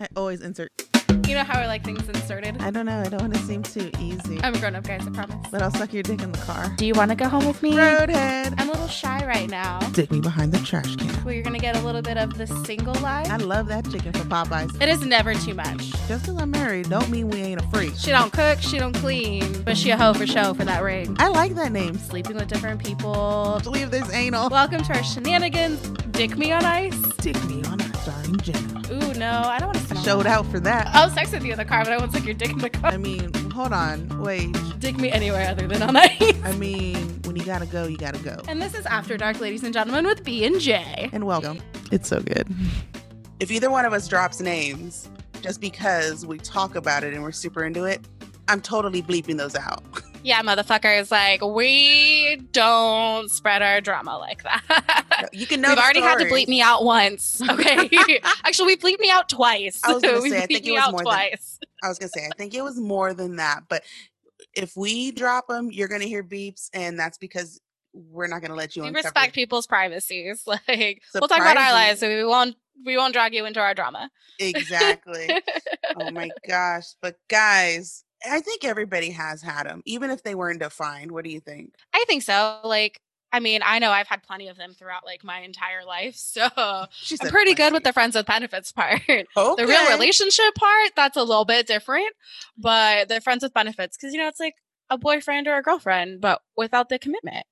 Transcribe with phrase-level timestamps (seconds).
[0.00, 0.70] I always insert.
[1.28, 2.56] You know how I like things inserted?
[2.62, 3.00] I don't know.
[3.00, 4.40] I don't want to seem too easy.
[4.42, 5.46] I'm a grown up, guys, I promise.
[5.50, 6.72] But I'll suck your dick in the car.
[6.78, 7.72] Do you want to go home with me?
[7.72, 8.54] Roadhead.
[8.58, 9.78] I'm a little shy right now.
[9.90, 11.22] Stick me behind the trash can.
[11.22, 13.30] Well, you're going to get a little bit of the single life.
[13.30, 14.80] I love that chicken from Popeyes.
[14.80, 15.90] It is never too much.
[16.08, 17.92] Just because I'm married don't mean we ain't a freak.
[17.96, 21.14] She don't cook, she don't clean, but she a hoe for show for that ring.
[21.18, 21.98] I like that name.
[21.98, 23.60] Sleeping with different people.
[23.66, 24.48] Leave this anal.
[24.48, 25.80] Welcome to our shenanigans.
[26.12, 26.98] Dick me on ice.
[27.18, 28.79] Dick me on a starring Jenna.
[29.20, 30.86] Ooh, no, I don't want to I smell showed out for that.
[30.94, 32.70] I'll sex with you in the car, but I won't suck your dick in the
[32.70, 32.90] car.
[32.90, 34.08] I mean, hold on.
[34.20, 34.56] Wait.
[34.78, 36.34] Dick me anywhere other than on ice.
[36.42, 38.40] I mean, when you gotta go, you gotta go.
[38.48, 41.10] And this is After Dark, ladies and gentlemen, with B and J.
[41.12, 41.60] And welcome.
[41.92, 42.48] It's so good.
[43.40, 45.08] If either one of us drops names
[45.42, 48.00] just because we talk about it and we're super into it,
[48.48, 49.82] I'm totally bleeping those out.
[50.22, 55.28] Yeah, motherfuckers, like we don't spread our drama like that.
[55.32, 57.40] You can know We've already had to bleep me out once.
[57.50, 58.20] Okay.
[58.44, 59.80] Actually, we bleeped me out twice.
[59.84, 61.58] I was gonna say, I think it was more than- twice.
[61.82, 63.82] I was gonna say, I think it was more than that, but
[64.54, 67.60] if we drop them, you're gonna hear beeps, and that's because
[67.92, 70.46] we're not gonna let you We respect people's privacies.
[70.46, 73.74] Like we'll talk about our lives, so we won't we won't drag you into our
[73.74, 74.10] drama.
[74.38, 75.28] Exactly.
[75.98, 76.94] oh my gosh!
[77.02, 81.12] But guys, I think everybody has had them, even if they weren't defined.
[81.12, 81.74] What do you think?
[81.94, 82.58] I think so.
[82.64, 83.00] Like,
[83.32, 86.48] I mean, I know I've had plenty of them throughout like my entire life, so
[86.56, 86.88] I'm
[87.30, 89.00] pretty good with the friends with benefits part.
[89.08, 89.24] Okay.
[89.36, 92.12] The real relationship part, that's a little bit different,
[92.58, 94.54] but the friends with benefits, because you know, it's like
[94.90, 97.46] a boyfriend or a girlfriend, but without the commitment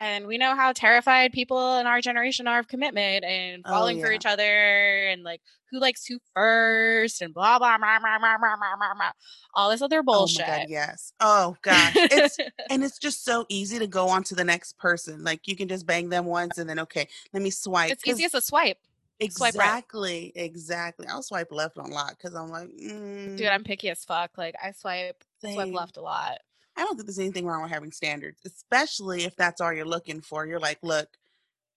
[0.00, 3.96] and we know how terrified people in our generation are of commitment and oh, falling
[3.96, 4.06] oh, yeah.
[4.06, 8.36] for each other and like who likes who first and blah blah blah blah blah
[8.38, 9.10] blah blah, blah
[9.54, 10.44] all this other oh bullshit.
[10.46, 11.12] Oh God, yes.
[11.20, 11.92] Oh gosh.
[11.96, 12.38] It's
[12.70, 15.24] and it's just so easy to go on to the next person.
[15.24, 17.92] Like you can just bang them once and then okay, let me swipe.
[17.92, 18.78] It's easy as a swipe.
[19.20, 19.52] Exactly.
[19.52, 20.44] Swipe right.
[20.44, 21.06] Exactly.
[21.06, 23.36] I'll swipe left on lot because I'm like, mm.
[23.36, 24.32] dude, I'm picky as fuck.
[24.36, 25.54] Like I swipe Same.
[25.54, 26.38] swipe left a lot.
[26.76, 30.20] I don't think there's anything wrong with having standards, especially if that's all you're looking
[30.20, 30.46] for.
[30.46, 31.08] You're like, look,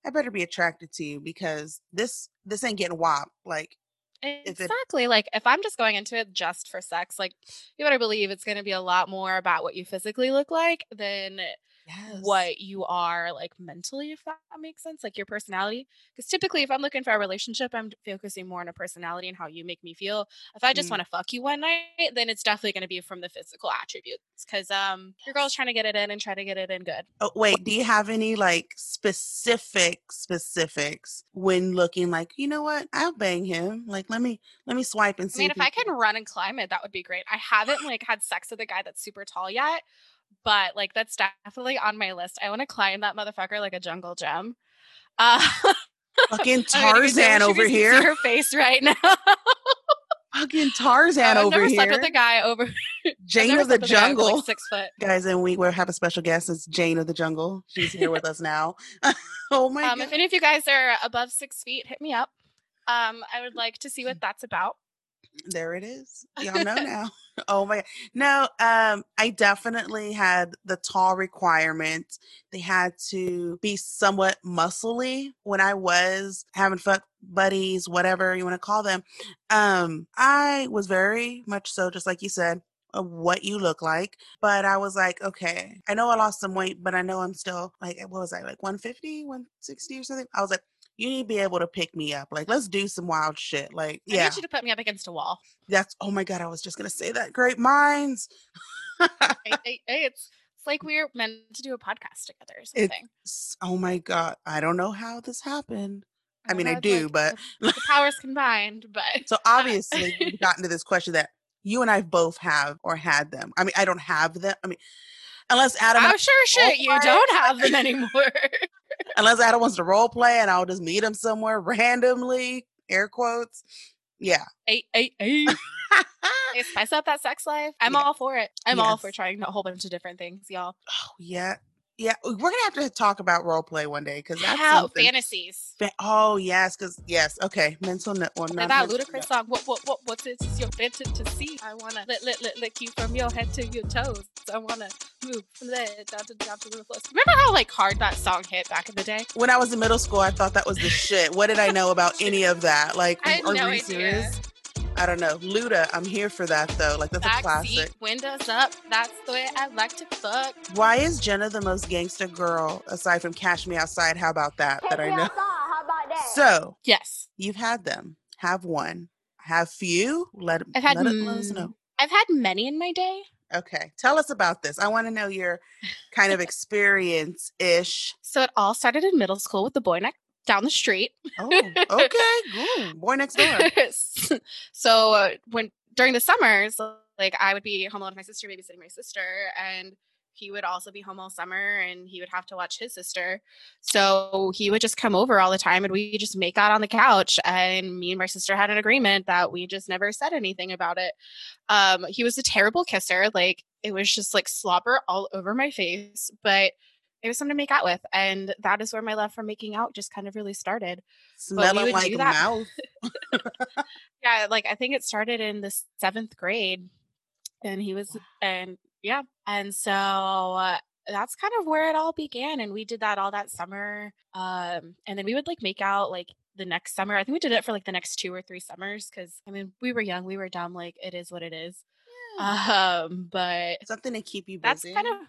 [0.05, 3.29] I better be attracted to you because this this ain't getting wop.
[3.45, 3.77] Like,
[4.21, 5.07] If it- Exactly.
[5.07, 7.33] Like if I'm just going into it just for sex, like
[7.77, 10.49] you better believe it's going to be a lot more about what you physically look
[10.51, 11.39] like than
[12.21, 15.87] what you are like mentally, if that makes sense, like your personality.
[16.15, 19.37] Because typically, if I'm looking for a relationship, I'm focusing more on a personality and
[19.37, 20.27] how you make me feel.
[20.55, 20.91] If I just Mm.
[20.91, 23.71] want to fuck you one night, then it's definitely going to be from the physical
[23.71, 24.21] attributes.
[24.45, 26.83] Because um, your girl's trying to get it in and try to get it in
[26.83, 27.05] good.
[27.19, 32.87] Oh, wait, do you have any like specific specifics when looking like, you know what?
[32.93, 33.85] I'll bang him.
[33.87, 35.43] Like, let me let me swipe and see.
[35.43, 37.23] I mean, if I can run and climb it, that would be great.
[37.31, 39.81] I haven't like had sex with a guy that's super tall yet,
[40.43, 41.15] but like that's
[41.45, 42.37] definitely on my list.
[42.43, 44.55] I want to climb that motherfucker like a jungle gem.
[45.17, 45.45] Uh,
[46.29, 48.01] fucking Tarzan over here.
[48.01, 48.95] Her face right now.
[50.35, 51.75] Fucking Tarzan I've over never here.
[51.75, 52.67] slept with a guy over
[53.25, 54.35] Jane of the slept with over, Jungle.
[54.35, 54.89] like six foot.
[54.99, 56.49] Guys, and we will have a special guest.
[56.49, 57.63] It's Jane of the Jungle.
[57.67, 58.75] She's here with us now.
[59.51, 60.07] oh my Um, god.
[60.07, 62.29] if any of you guys are above six feet, hit me up.
[62.87, 64.75] Um, I would like to see what that's about.
[65.45, 66.25] There it is.
[66.41, 67.09] Y'all know now.
[67.47, 67.83] Oh my
[68.15, 72.17] no, um, I definitely had the tall requirement.
[72.51, 78.55] They had to be somewhat muscly when I was having fuck buddies, whatever you want
[78.55, 79.03] to call them.
[79.51, 82.61] Um, I was very much so, just like you said,
[82.93, 84.17] of what you look like.
[84.41, 87.33] But I was like, okay, I know I lost some weight, but I know I'm
[87.33, 90.25] still like, what was I like 150, 160 or something?
[90.33, 90.63] I was like,
[90.97, 92.29] you need to be able to pick me up.
[92.31, 93.73] Like, let's do some wild shit.
[93.73, 94.21] Like, yeah.
[94.21, 95.39] I need you to put me up against a wall.
[95.67, 97.33] That's oh my god, I was just gonna say that.
[97.33, 98.27] Great minds.
[98.99, 99.07] Hey,
[99.63, 103.07] hey, hey, it's it's like we're meant to do a podcast together or something.
[103.25, 106.03] S- oh my god, I don't know how this happened.
[106.49, 108.87] I mean, I do, like but the, the powers combined.
[108.91, 111.29] But so obviously we've gotten to this question that
[111.63, 113.51] you and I both have or had them.
[113.57, 114.55] I mean, I don't have them.
[114.63, 114.77] I mean,
[115.49, 118.09] unless Adam, oh, I'm sure shit you don't have them anymore.
[119.17, 122.65] Unless Adam wants to role play, and I'll just meet him somewhere randomly.
[122.89, 123.63] Air quotes.
[124.19, 124.43] Yeah.
[124.65, 125.45] hey, hey, hey.
[126.71, 127.73] Spice up that sex life.
[127.79, 127.99] I'm Yeah.
[127.99, 128.49] all for it.
[128.65, 130.75] I'm all for trying a whole bunch of different things, y'all.
[130.89, 131.55] Oh yeah.
[131.97, 132.13] Yeah.
[132.23, 135.03] We're gonna have to talk about role play one day because that's How something.
[135.03, 135.73] fantasies.
[135.79, 137.37] Fa- oh yes, because yes.
[137.43, 137.75] Okay.
[137.81, 138.13] Mental.
[138.13, 139.45] No- well, Like not that mental Ludacris song.
[139.47, 140.37] What what what what's it?
[140.41, 141.59] Is your fantasy?
[141.63, 144.23] I wanna lick, lick, lick, lick you from your head to your toes.
[144.53, 144.89] I wanna
[145.25, 146.97] move from there down to down to the floor.
[147.11, 149.25] Remember how like hard that song hit back in the day?
[149.35, 151.35] when I was in middle school, I thought that was the shit.
[151.35, 152.95] What did I know about any of that?
[152.95, 153.83] Like, I had are no you idea.
[153.83, 154.41] serious?
[154.97, 155.37] I don't know.
[155.37, 156.95] Luda, I'm here for that though.
[156.99, 157.69] Like, that's a Back classic.
[157.69, 158.71] seat, windows up.
[158.89, 160.55] That's the way I like to fuck.
[160.73, 164.17] Why is Jenna the most gangster girl aside from Cash Me Outside?
[164.17, 164.81] How about that?
[164.89, 165.27] That I know.
[165.35, 166.31] How about that?
[166.33, 167.27] So Yes.
[167.37, 168.17] you've had them.
[168.37, 169.09] Have one.
[169.37, 170.27] have few?
[170.33, 171.75] Let, I've had, let, it, let us know.
[171.99, 173.21] I've had many in my day.
[173.53, 173.93] Okay.
[173.99, 174.77] Tell us about this.
[174.79, 175.59] I want to know your
[176.11, 178.13] kind of experience ish.
[178.21, 180.17] So it all started in middle school with the boy next
[180.47, 181.11] down the street.
[181.39, 181.49] Oh,
[181.89, 182.59] okay.
[182.81, 183.57] Ooh, boy next door.
[184.71, 186.79] so uh, when during the summers,
[187.19, 189.21] like I would be home alone with my sister, babysitting my sister,
[189.61, 189.95] and
[190.37, 193.41] he would also be home all summer and he would have to watch his sister.
[193.81, 196.81] So he would just come over all the time and we just make out on
[196.81, 197.39] the couch.
[197.43, 200.97] And me and my sister had an agreement that we just never said anything about
[200.99, 201.13] it.
[201.69, 203.29] Um, he was a terrible kisser.
[203.33, 206.73] Like it was just like slobber all over my face, but
[207.27, 208.01] it was something to make out with.
[208.11, 211.01] And that is where my love for making out just kind of really started.
[211.37, 212.67] Smelling like mouth.
[214.23, 216.89] yeah, like I think it started in the seventh grade
[217.63, 220.77] and he was and yeah and so uh,
[221.07, 224.95] that's kind of where it all began and we did that all that summer um
[225.05, 227.51] and then we would like make out like the next summer i think we did
[227.51, 230.23] it for like the next two or three summers because i mean we were young
[230.23, 231.83] we were dumb like it is what it is
[232.39, 233.03] yeah.
[233.03, 235.27] um but something to keep you busy that's kind of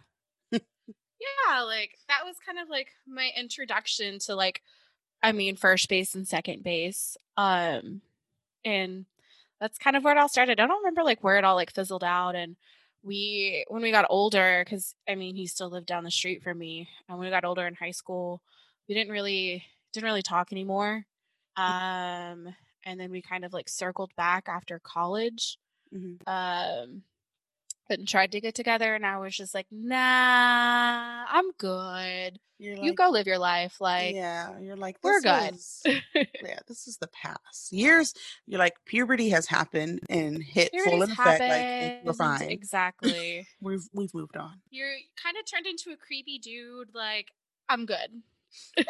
[1.20, 4.62] yeah like that was kind of like my introduction to like
[5.22, 8.00] i mean first base and second base um
[8.64, 9.06] and
[9.60, 10.60] that's kind of where it all started.
[10.60, 12.56] I don't remember like where it all like fizzled out and
[13.02, 16.58] we when we got older cuz I mean he still lived down the street from
[16.58, 18.42] me and when we got older in high school
[18.88, 21.06] we didn't really didn't really talk anymore.
[21.56, 22.54] Um
[22.84, 25.58] and then we kind of like circled back after college.
[25.94, 26.28] Mm-hmm.
[26.28, 27.02] Um
[27.90, 32.38] and tried to get together and I was just like, nah, I'm good.
[32.60, 33.80] Like, you go live your life.
[33.80, 35.54] Like, yeah, you're like, we're good.
[35.54, 37.72] Is, yeah, this is the past.
[37.72, 38.14] Years,
[38.46, 41.40] you're like, puberty has happened and hit Puberty's full effect.
[41.40, 42.50] Like, we're fine.
[42.50, 43.46] Exactly.
[43.60, 44.60] we've we've moved on.
[44.70, 46.88] You're kind of turned into a creepy dude.
[46.94, 47.30] Like,
[47.68, 48.22] I'm good.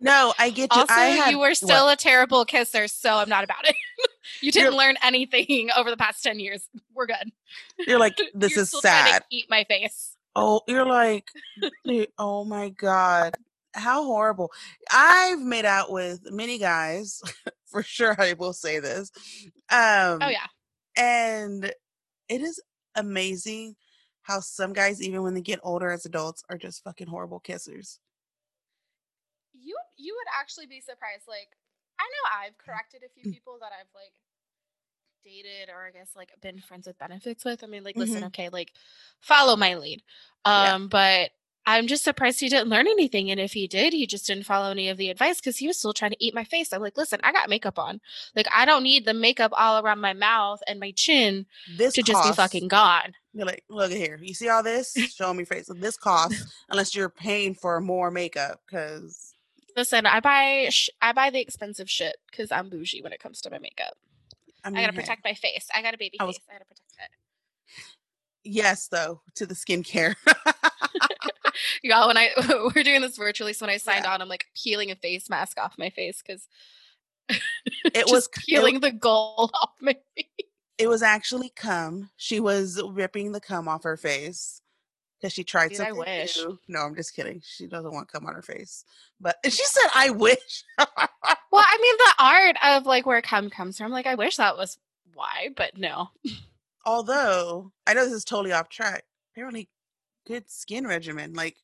[0.00, 0.80] no, I get you.
[0.80, 2.00] Also, had, you were still what?
[2.00, 3.74] a terrible kisser, so I'm not about it.
[4.40, 6.68] you didn't you're, learn anything over the past 10 years.
[6.94, 7.32] We're good.
[7.78, 9.24] You're like, this you're is sad.
[9.30, 10.16] eat my face.
[10.34, 11.30] Oh, you're like,
[12.18, 13.36] oh my God.
[13.72, 14.52] How horrible.
[14.90, 17.22] I've made out with many guys,
[17.66, 18.14] for sure.
[18.18, 19.10] I will say this.
[19.70, 20.46] Um, oh, yeah.
[20.96, 21.72] And
[22.28, 22.60] it is
[22.94, 23.76] amazing
[24.22, 27.98] how some guys, even when they get older as adults, are just fucking horrible kissers.
[29.66, 31.26] You you would actually be surprised.
[31.26, 31.50] Like,
[31.98, 33.34] I know I've corrected a few mm.
[33.34, 34.14] people that I've like
[35.24, 37.64] dated or I guess like been friends with benefits with.
[37.64, 38.26] I mean, like, listen, mm-hmm.
[38.26, 38.72] okay, like
[39.20, 40.02] follow my lead.
[40.44, 40.88] Um, yeah.
[40.88, 41.30] but
[41.68, 43.28] I'm just surprised he didn't learn anything.
[43.30, 45.76] And if he did, he just didn't follow any of the advice because he was
[45.76, 46.72] still trying to eat my face.
[46.72, 48.00] I'm like, listen, I got makeup on.
[48.36, 51.46] Like, I don't need the makeup all around my mouth and my chin
[51.76, 53.14] this to costs, just be fucking gone.
[53.32, 54.20] You're like, look at here.
[54.22, 54.92] You see all this?
[55.16, 55.68] Show me face.
[55.74, 59.34] This costs unless you're paying for more makeup because.
[59.76, 63.40] Listen, I buy sh- I buy the expensive shit because I'm bougie when it comes
[63.42, 63.94] to my makeup.
[64.64, 65.68] I, mean, I gotta protect my face.
[65.74, 66.46] I got a baby I was, face.
[66.48, 67.10] I gotta protect it.
[68.44, 70.14] Yes, though, to the skincare.
[71.82, 72.30] Y'all, when I
[72.74, 74.14] we're doing this virtually, so when I signed yeah.
[74.14, 76.48] on, I'm like peeling a face mask off my face because
[77.28, 80.26] it was peeling it, the gold off my face.
[80.78, 82.10] It was actually cum.
[82.16, 84.62] She was ripping the cum off her face
[85.20, 86.36] because she tried Dude, something I wish.
[86.36, 86.58] New.
[86.68, 87.42] No, I'm just kidding.
[87.44, 88.84] She doesn't want cum on her face.
[89.20, 90.86] But she said, "I wish." well,
[91.54, 93.92] I mean, the art of like where cum comes from.
[93.92, 94.78] Like, I wish that was
[95.14, 96.10] why, but no.
[96.84, 99.68] Although I know this is totally off track, apparently
[100.26, 101.32] good skin regimen.
[101.34, 101.56] Like,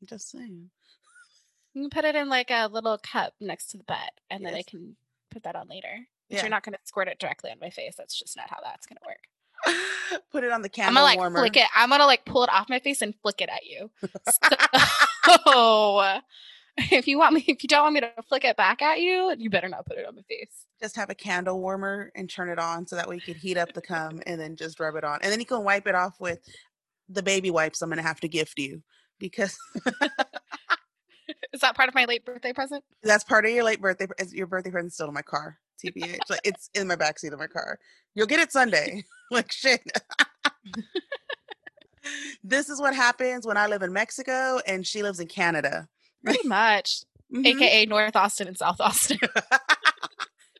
[0.00, 0.70] I'm just saying.
[1.74, 4.50] You can put it in like a little cup next to the bed, and yes.
[4.50, 4.96] then I can
[5.30, 6.06] put that on later.
[6.28, 6.42] But yeah.
[6.42, 7.96] you're not going to squirt it directly on my face.
[7.98, 9.28] That's just not how that's going to work.
[10.32, 10.88] Put it on the camera.
[10.88, 11.40] I'm gonna like warmer.
[11.40, 11.66] flick it.
[11.74, 13.90] I'm gonna like pull it off my face and flick it at you.
[15.44, 16.18] so
[16.76, 19.34] if you want me, if you don't want me to flick it back at you,
[19.38, 20.66] you better not put it on my face.
[20.80, 23.56] Just have a candle warmer and turn it on so that way you can heat
[23.56, 25.94] up the cum and then just rub it on, and then you can wipe it
[25.94, 26.40] off with
[27.08, 27.80] the baby wipes.
[27.82, 28.82] I'm gonna have to gift you
[29.18, 29.56] because.
[31.52, 32.84] Is that part of my late birthday present?
[33.02, 34.08] That's part of your late birthday.
[34.32, 35.58] Your birthday present still in my car.
[35.82, 36.18] TBH.
[36.30, 37.78] like it's in my backseat of my car.
[38.14, 39.04] You'll get it Sunday.
[39.30, 39.80] like shit.
[42.44, 45.88] this is what happens when I live in Mexico and she lives in Canada.
[46.24, 47.02] Pretty much.
[47.32, 47.46] Mm-hmm.
[47.46, 49.18] AKA North Austin and South Austin.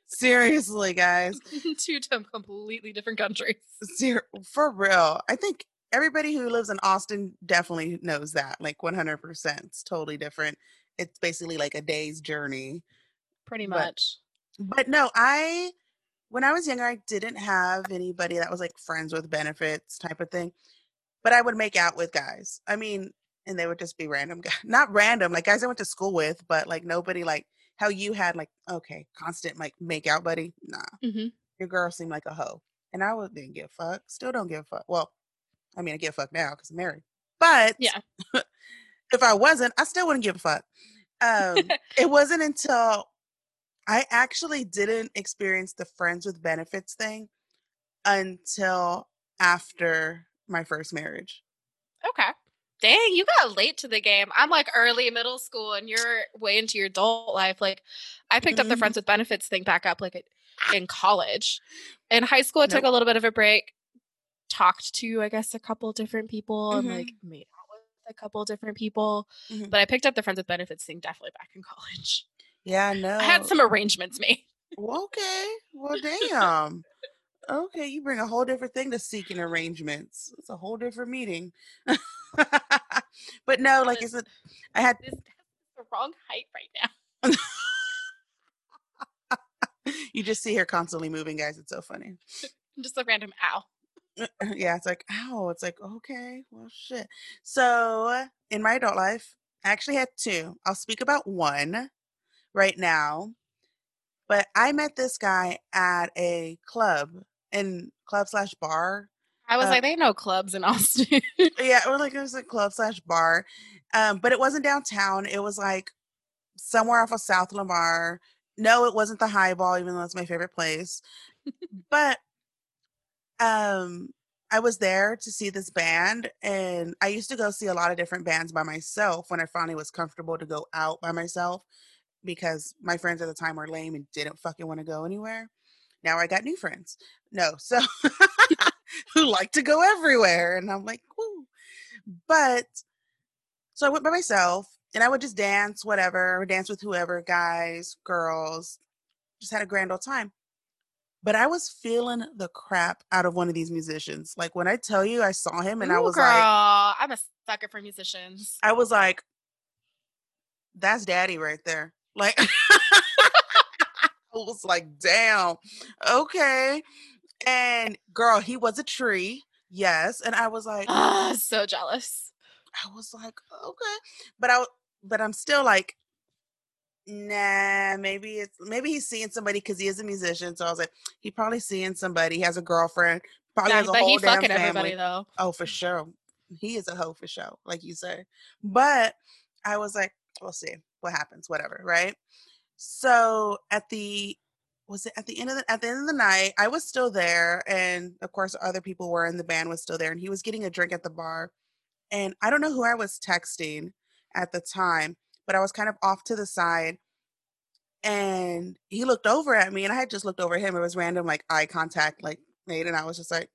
[0.06, 1.38] Seriously, guys.
[1.78, 2.00] Two
[2.32, 3.56] completely different countries.
[3.82, 5.20] Ser- for real.
[5.28, 8.56] I think everybody who lives in Austin definitely knows that.
[8.60, 9.64] Like 100%.
[9.64, 10.58] It's totally different.
[10.98, 12.82] It's basically like a day's journey.
[13.46, 14.18] Pretty much.
[14.58, 15.72] But, no, I
[16.34, 20.20] when I was younger, I didn't have anybody that was like friends with benefits type
[20.20, 20.50] of thing.
[21.22, 22.60] But I would make out with guys.
[22.66, 23.10] I mean,
[23.46, 24.52] and they would just be random guys.
[24.64, 27.46] Not random, like guys I went to school with, but like nobody like
[27.76, 30.52] how you had like okay constant like make out buddy.
[30.66, 31.26] Nah, mm-hmm.
[31.58, 32.60] your girl seemed like a hoe,
[32.92, 34.02] and I was didn't give a fuck.
[34.06, 34.84] Still don't give a fuck.
[34.88, 35.10] Well,
[35.76, 37.02] I mean I give a fuck now because I'm married,
[37.38, 37.98] but yeah,
[39.12, 40.64] if I wasn't, I still wouldn't give a fuck.
[41.20, 41.58] Um,
[41.98, 43.06] it wasn't until
[43.86, 47.28] I actually didn't experience the friends with benefits thing
[48.04, 49.08] until
[49.40, 51.42] after my first marriage.
[52.08, 52.30] Okay.
[52.80, 54.30] Dang, you got late to the game.
[54.36, 57.60] I'm like early middle school and you're way into your adult life.
[57.60, 57.82] Like
[58.30, 58.66] I picked mm-hmm.
[58.66, 60.24] up the friends with benefits thing back up like
[60.74, 61.60] in college.
[62.10, 62.70] In high school, I nope.
[62.70, 63.72] took a little bit of a break,
[64.50, 66.88] talked to, I guess, a couple different people mm-hmm.
[66.88, 67.30] and like mm-hmm.
[67.30, 69.28] made out with a couple different people.
[69.50, 69.70] Mm-hmm.
[69.70, 72.26] But I picked up the friends with benefits thing definitely back in college.
[72.64, 73.18] Yeah, no.
[73.18, 74.38] I had some arrangements made.
[74.76, 75.46] Well, okay.
[75.72, 76.82] Well, damn.
[77.48, 80.34] okay, you bring a whole different thing to seeking arrangements.
[80.36, 81.52] It's a whole different meeting.
[81.86, 84.24] but no, like I said,
[84.74, 85.14] I had this
[85.76, 86.46] the wrong height
[87.22, 87.36] right
[89.86, 89.92] now.
[90.12, 91.56] you just see her constantly moving, guys.
[91.56, 92.16] It's so funny.
[92.82, 93.62] just a random ow.
[94.20, 95.50] Uh, uh, yeah, it's like ow.
[95.50, 97.06] It's like okay, well, shit.
[97.44, 100.56] So in my adult life, I actually had two.
[100.66, 101.90] I'll speak about one
[102.54, 103.32] right now.
[104.28, 107.10] But I met this guy at a club
[107.52, 109.08] in club slash bar.
[109.48, 111.20] I was uh, like, they know clubs in Austin.
[111.60, 113.44] yeah, or like it was a club slash bar.
[113.92, 115.26] Um, but it wasn't downtown.
[115.26, 115.90] It was like
[116.56, 118.20] somewhere off of South Lamar.
[118.56, 121.02] No, it wasn't the highball, even though it's my favorite place.
[121.90, 122.18] but
[123.40, 124.08] um
[124.50, 127.90] I was there to see this band and I used to go see a lot
[127.90, 131.62] of different bands by myself when I finally was comfortable to go out by myself
[132.24, 135.50] because my friends at the time were lame and didn't fucking want to go anywhere.
[136.02, 136.96] Now I got new friends.
[137.32, 137.80] No, so
[139.14, 140.56] who like to go everywhere.
[140.56, 141.46] And I'm like, Woo.
[142.28, 142.66] But
[143.74, 147.96] so I went by myself and I would just dance, whatever, dance with whoever, guys,
[148.04, 148.78] girls,
[149.40, 150.32] just had a grand old time.
[151.22, 154.34] But I was feeling the crap out of one of these musicians.
[154.36, 157.12] Like when I tell you I saw him and Ooh, I was girl, like I'm
[157.12, 158.58] a sucker for musicians.
[158.62, 159.22] I was like,
[160.74, 161.94] that's daddy right there.
[162.16, 162.38] Like
[163.98, 165.56] I was like, damn,
[166.10, 166.82] okay.
[167.46, 169.42] And girl, he was a tree.
[169.70, 170.20] Yes.
[170.20, 172.32] And I was like, ah, so jealous.
[172.84, 173.96] I was like, okay.
[174.38, 174.64] But I
[175.02, 175.96] but I'm still like,
[177.06, 180.56] nah, maybe it's maybe he's seeing somebody because he is a musician.
[180.56, 182.36] So I was like, he probably seeing somebody.
[182.36, 183.22] He has a girlfriend.
[183.54, 184.68] Probably nah, has a but whole he damn fucking family.
[184.68, 185.26] everybody though.
[185.38, 186.08] Oh, for sure.
[186.56, 188.24] He is a hoe for sure, like you say.
[188.62, 189.14] But
[189.64, 190.74] I was like, we'll see
[191.04, 192.16] what happens, whatever, right?
[192.76, 194.36] So at the
[194.88, 196.84] was it at the end of the at the end of the night, I was
[196.84, 200.20] still there, and of course other people were and the band was still there, and
[200.20, 201.52] he was getting a drink at the bar.
[202.10, 203.92] And I don't know who I was texting
[204.34, 206.98] at the time, but I was kind of off to the side.
[208.02, 210.76] And he looked over at me, and I had just looked over at him.
[210.76, 213.48] It was random, like eye contact, like made, and I was just like,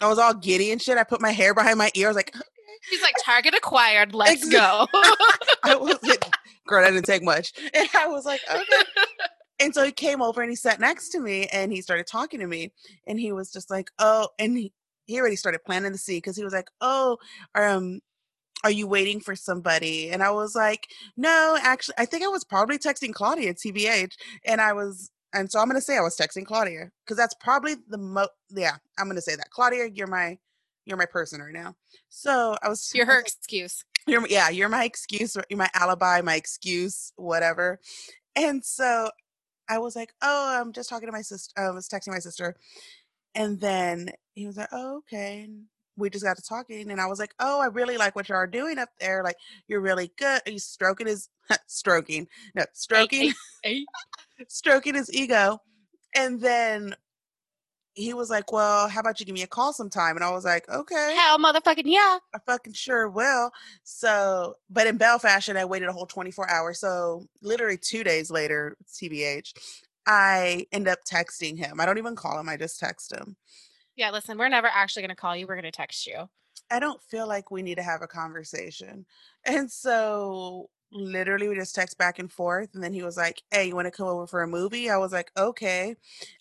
[0.00, 0.96] I was all giddy and shit.
[0.96, 2.06] I put my hair behind my ear.
[2.06, 2.34] I was like.
[2.88, 4.14] He's like, target acquired.
[4.14, 4.86] Let's go.
[5.62, 6.02] I was
[6.70, 7.52] girl, that didn't take much.
[7.74, 8.64] And I was like, okay.
[9.60, 12.40] and so he came over and he sat next to me and he started talking
[12.40, 12.72] to me.
[13.06, 14.72] And he was just like, oh, and he,
[15.06, 17.18] he already started planting the seed because he was like, oh,
[17.54, 18.00] um,
[18.62, 20.10] are you waiting for somebody?
[20.10, 24.12] And I was like, no, actually, I think I was probably texting Claudia, TBH.
[24.44, 27.34] And I was, and so I'm going to say I was texting Claudia because that's
[27.40, 29.50] probably the most, yeah, I'm going to say that.
[29.50, 30.38] Claudia, you're my,
[30.84, 31.74] you're my person right now.
[32.08, 33.84] So I was, you're her excuse.
[34.10, 37.78] You're yeah, you're my excuse, you're my alibi, my excuse, whatever.
[38.34, 39.08] And so
[39.68, 41.52] I was like, oh, I'm just talking to my sister.
[41.56, 42.56] I was texting my sister,
[43.36, 45.42] and then he was like, oh, okay.
[45.42, 48.28] And we just got to talking, and I was like, oh, I really like what
[48.28, 49.22] you are doing up there.
[49.22, 49.36] Like,
[49.68, 50.40] you're really good.
[50.44, 51.28] He's stroking his
[51.68, 52.26] stroking,
[52.56, 53.32] no, stroking,
[54.48, 55.60] stroking his ego,
[56.16, 56.96] and then
[58.00, 60.16] he was like, Well, how about you give me a call sometime?
[60.16, 61.16] And I was like, Okay.
[61.16, 62.18] Hell motherfucking yeah.
[62.34, 63.50] I fucking sure will.
[63.84, 66.80] So, but in Bell fashion, I waited a whole 24 hours.
[66.80, 69.52] So, literally two days later, TBH,
[70.06, 71.80] I end up texting him.
[71.80, 73.36] I don't even call him, I just text him.
[73.96, 75.46] Yeah, listen, we're never actually going to call you.
[75.46, 76.28] We're going to text you.
[76.70, 79.04] I don't feel like we need to have a conversation.
[79.44, 83.68] And so literally we just text back and forth and then he was like hey
[83.68, 84.90] you want to come over for a movie?
[84.90, 85.96] I was like okay.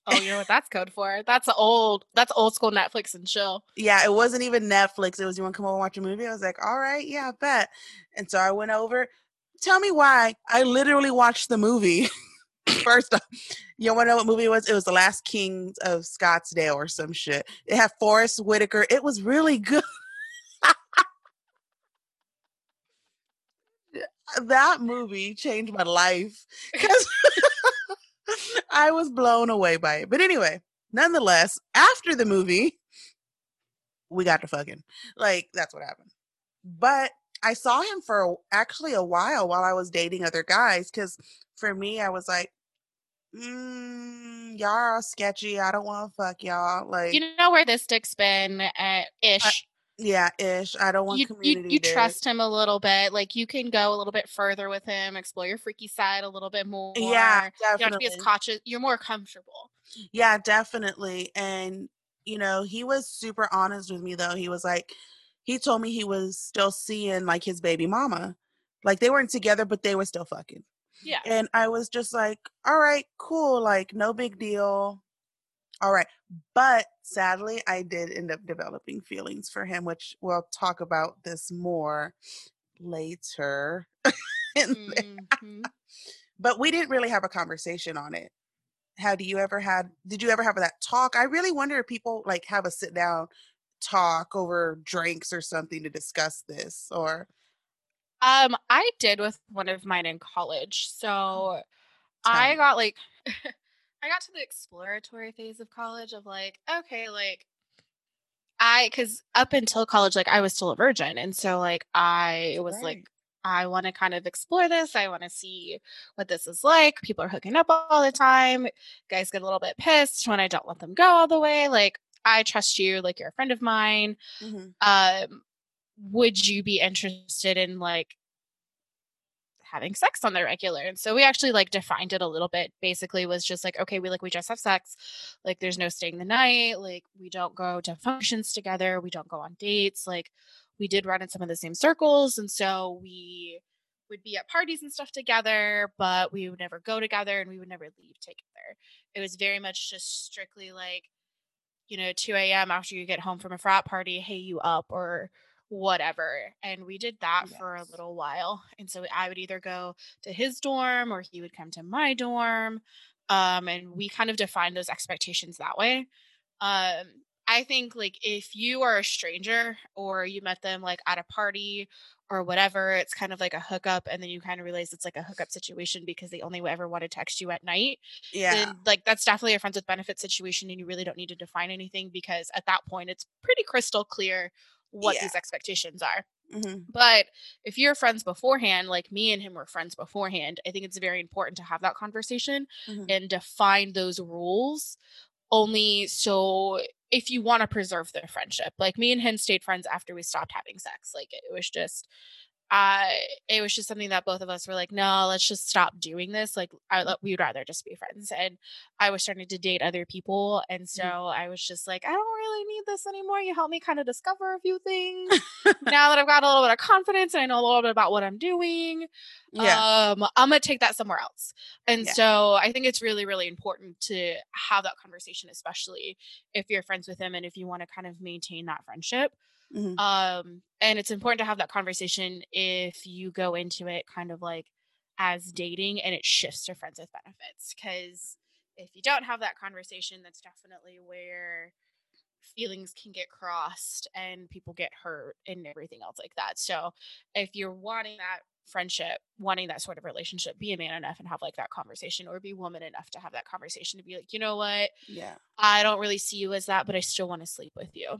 [0.07, 1.21] Oh you know what that's code for?
[1.25, 3.63] That's old that's old school netflix and chill.
[3.75, 6.01] Yeah it wasn't even netflix it was you want to come over and watch a
[6.01, 6.25] movie?
[6.27, 7.69] I was like all right yeah I bet.
[8.15, 9.07] And so i went over.
[9.61, 12.07] Tell me why i literally watched the movie.
[12.83, 13.21] First off
[13.77, 14.67] you want to know what movie it was?
[14.67, 17.47] It was the last king of scottsdale or some shit.
[17.65, 19.83] It had forest whitaker it was really good
[24.43, 27.09] that movie changed my life because
[28.71, 30.09] I was blown away by it.
[30.09, 32.79] But anyway, nonetheless, after the movie,
[34.09, 34.83] we got to fucking
[35.17, 36.11] like that's what happened.
[36.63, 37.11] But
[37.43, 41.17] I saw him for actually a while while I was dating other guys because
[41.57, 42.51] for me, I was like,
[43.35, 45.59] mm, y'all are sketchy.
[45.59, 46.89] I don't want to fuck y'all.
[46.89, 49.67] Like, you know where this dick's been at ish.
[49.99, 50.75] Yeah, ish.
[50.79, 51.69] I don't want you, community.
[51.69, 53.11] You, you trust him a little bit.
[53.11, 56.29] Like you can go a little bit further with him, explore your freaky side a
[56.29, 56.93] little bit more.
[56.95, 57.59] Yeah, definitely.
[57.61, 58.59] You don't have to be as cautious.
[58.63, 59.71] You're more comfortable.
[60.13, 61.31] Yeah, definitely.
[61.35, 61.89] And
[62.25, 64.35] you know, he was super honest with me though.
[64.35, 64.91] He was like,
[65.43, 68.35] he told me he was still seeing like his baby mama.
[68.83, 70.63] Like they weren't together, but they were still fucking.
[71.03, 71.19] Yeah.
[71.25, 73.61] And I was just like, all right, cool.
[73.61, 75.01] Like, no big deal.
[75.81, 76.07] All right.
[76.53, 81.51] But sadly, I did end up developing feelings for him, which we'll talk about this
[81.51, 82.13] more
[82.79, 83.87] later.
[84.57, 85.61] mm-hmm.
[86.39, 88.31] but we didn't really have a conversation on it.
[88.97, 91.15] How do you ever had did you ever have that talk?
[91.15, 93.27] I really wonder if people like have a sit down
[93.81, 97.27] talk over drinks or something to discuss this or
[98.21, 100.89] um I did with one of mine in college.
[100.91, 101.61] So
[102.25, 102.97] I got like
[104.03, 107.45] I got to the exploratory phase of college of like, okay, like
[108.59, 112.53] I cuz up until college like I was still a virgin and so like I
[112.55, 112.83] it was right.
[112.83, 113.09] like
[113.43, 114.95] I want to kind of explore this.
[114.95, 115.79] I want to see
[116.15, 117.01] what this is like.
[117.01, 118.67] People are hooking up all the time.
[119.09, 121.69] Guys get a little bit pissed when I don't let them go all the way.
[121.69, 124.17] Like I trust you, like you're a friend of mine.
[124.41, 124.67] Mm-hmm.
[124.81, 125.41] Um,
[126.11, 128.15] would you be interested in like
[129.71, 132.71] having sex on the regular and so we actually like defined it a little bit
[132.81, 134.95] basically was just like okay we like we just have sex
[135.45, 139.27] like there's no staying the night like we don't go to functions together we don't
[139.27, 140.31] go on dates like
[140.79, 143.59] we did run in some of the same circles and so we
[144.09, 147.59] would be at parties and stuff together but we would never go together and we
[147.59, 148.77] would never leave together.
[149.13, 151.03] It was very much just strictly like
[151.87, 154.85] you know 2 a.m after you get home from a frat party hey you up
[154.89, 155.29] or
[155.69, 156.53] whatever.
[156.63, 157.57] And we did that yes.
[157.57, 158.63] for a little while.
[158.77, 162.13] And so I would either go to his dorm or he would come to my
[162.13, 162.81] dorm.
[163.29, 166.07] Um, and we kind of defined those expectations that way.
[166.61, 167.05] Um,
[167.47, 171.23] I think like if you are a stranger or you met them like at a
[171.23, 171.89] party
[172.29, 175.03] or whatever, it's kind of like a hookup, and then you kind of realize it's
[175.03, 177.97] like a hookup situation because they only ever want to text you at night.
[178.31, 178.53] Yeah.
[178.53, 181.35] Then like that's definitely a friends with benefits situation, and you really don't need to
[181.35, 184.51] define anything because at that point it's pretty crystal clear
[184.91, 185.23] what yeah.
[185.23, 186.25] these expectations are.
[186.53, 186.79] Mm-hmm.
[186.91, 187.27] But
[187.63, 191.19] if you're friends beforehand, like me and him were friends beforehand, I think it's very
[191.19, 193.03] important to have that conversation mm-hmm.
[193.07, 194.97] and define those rules
[195.51, 196.79] only so
[197.11, 198.73] if you want to preserve the friendship.
[198.77, 201.11] Like me and him stayed friends after we stopped having sex.
[201.13, 202.07] Like it was just
[202.71, 203.05] uh
[203.47, 206.31] it was just something that both of us were like no let's just stop doing
[206.31, 208.57] this like I, we'd rather just be friends and
[208.99, 211.35] i was starting to date other people and so mm.
[211.35, 214.05] i was just like i don't really need this anymore you helped me kind of
[214.05, 215.31] discover a few things
[215.83, 217.91] now that i've got a little bit of confidence and i know a little bit
[217.91, 219.07] about what i'm doing
[219.51, 220.11] yeah.
[220.11, 221.53] um i'm gonna take that somewhere else
[221.87, 222.13] and yeah.
[222.13, 224.35] so i think it's really really important to
[224.69, 226.17] have that conversation especially
[226.53, 229.33] if you're friends with him and if you want to kind of maintain that friendship
[229.75, 229.99] Mm-hmm.
[229.99, 234.41] Um, and it's important to have that conversation if you go into it kind of
[234.41, 234.67] like
[235.17, 237.75] as dating and it shifts to friends with benefits.
[237.75, 238.37] Because
[238.77, 241.73] if you don't have that conversation, that's definitely where
[242.55, 246.57] feelings can get crossed and people get hurt and everything else like that.
[246.57, 246.93] So
[247.35, 251.27] if you're wanting that friendship, wanting that sort of relationship, be a man enough and
[251.27, 254.31] have like that conversation or be woman enough to have that conversation to be like,
[254.31, 254.91] you know what?
[255.07, 255.33] Yeah.
[255.57, 258.19] I don't really see you as that, but I still want to sleep with you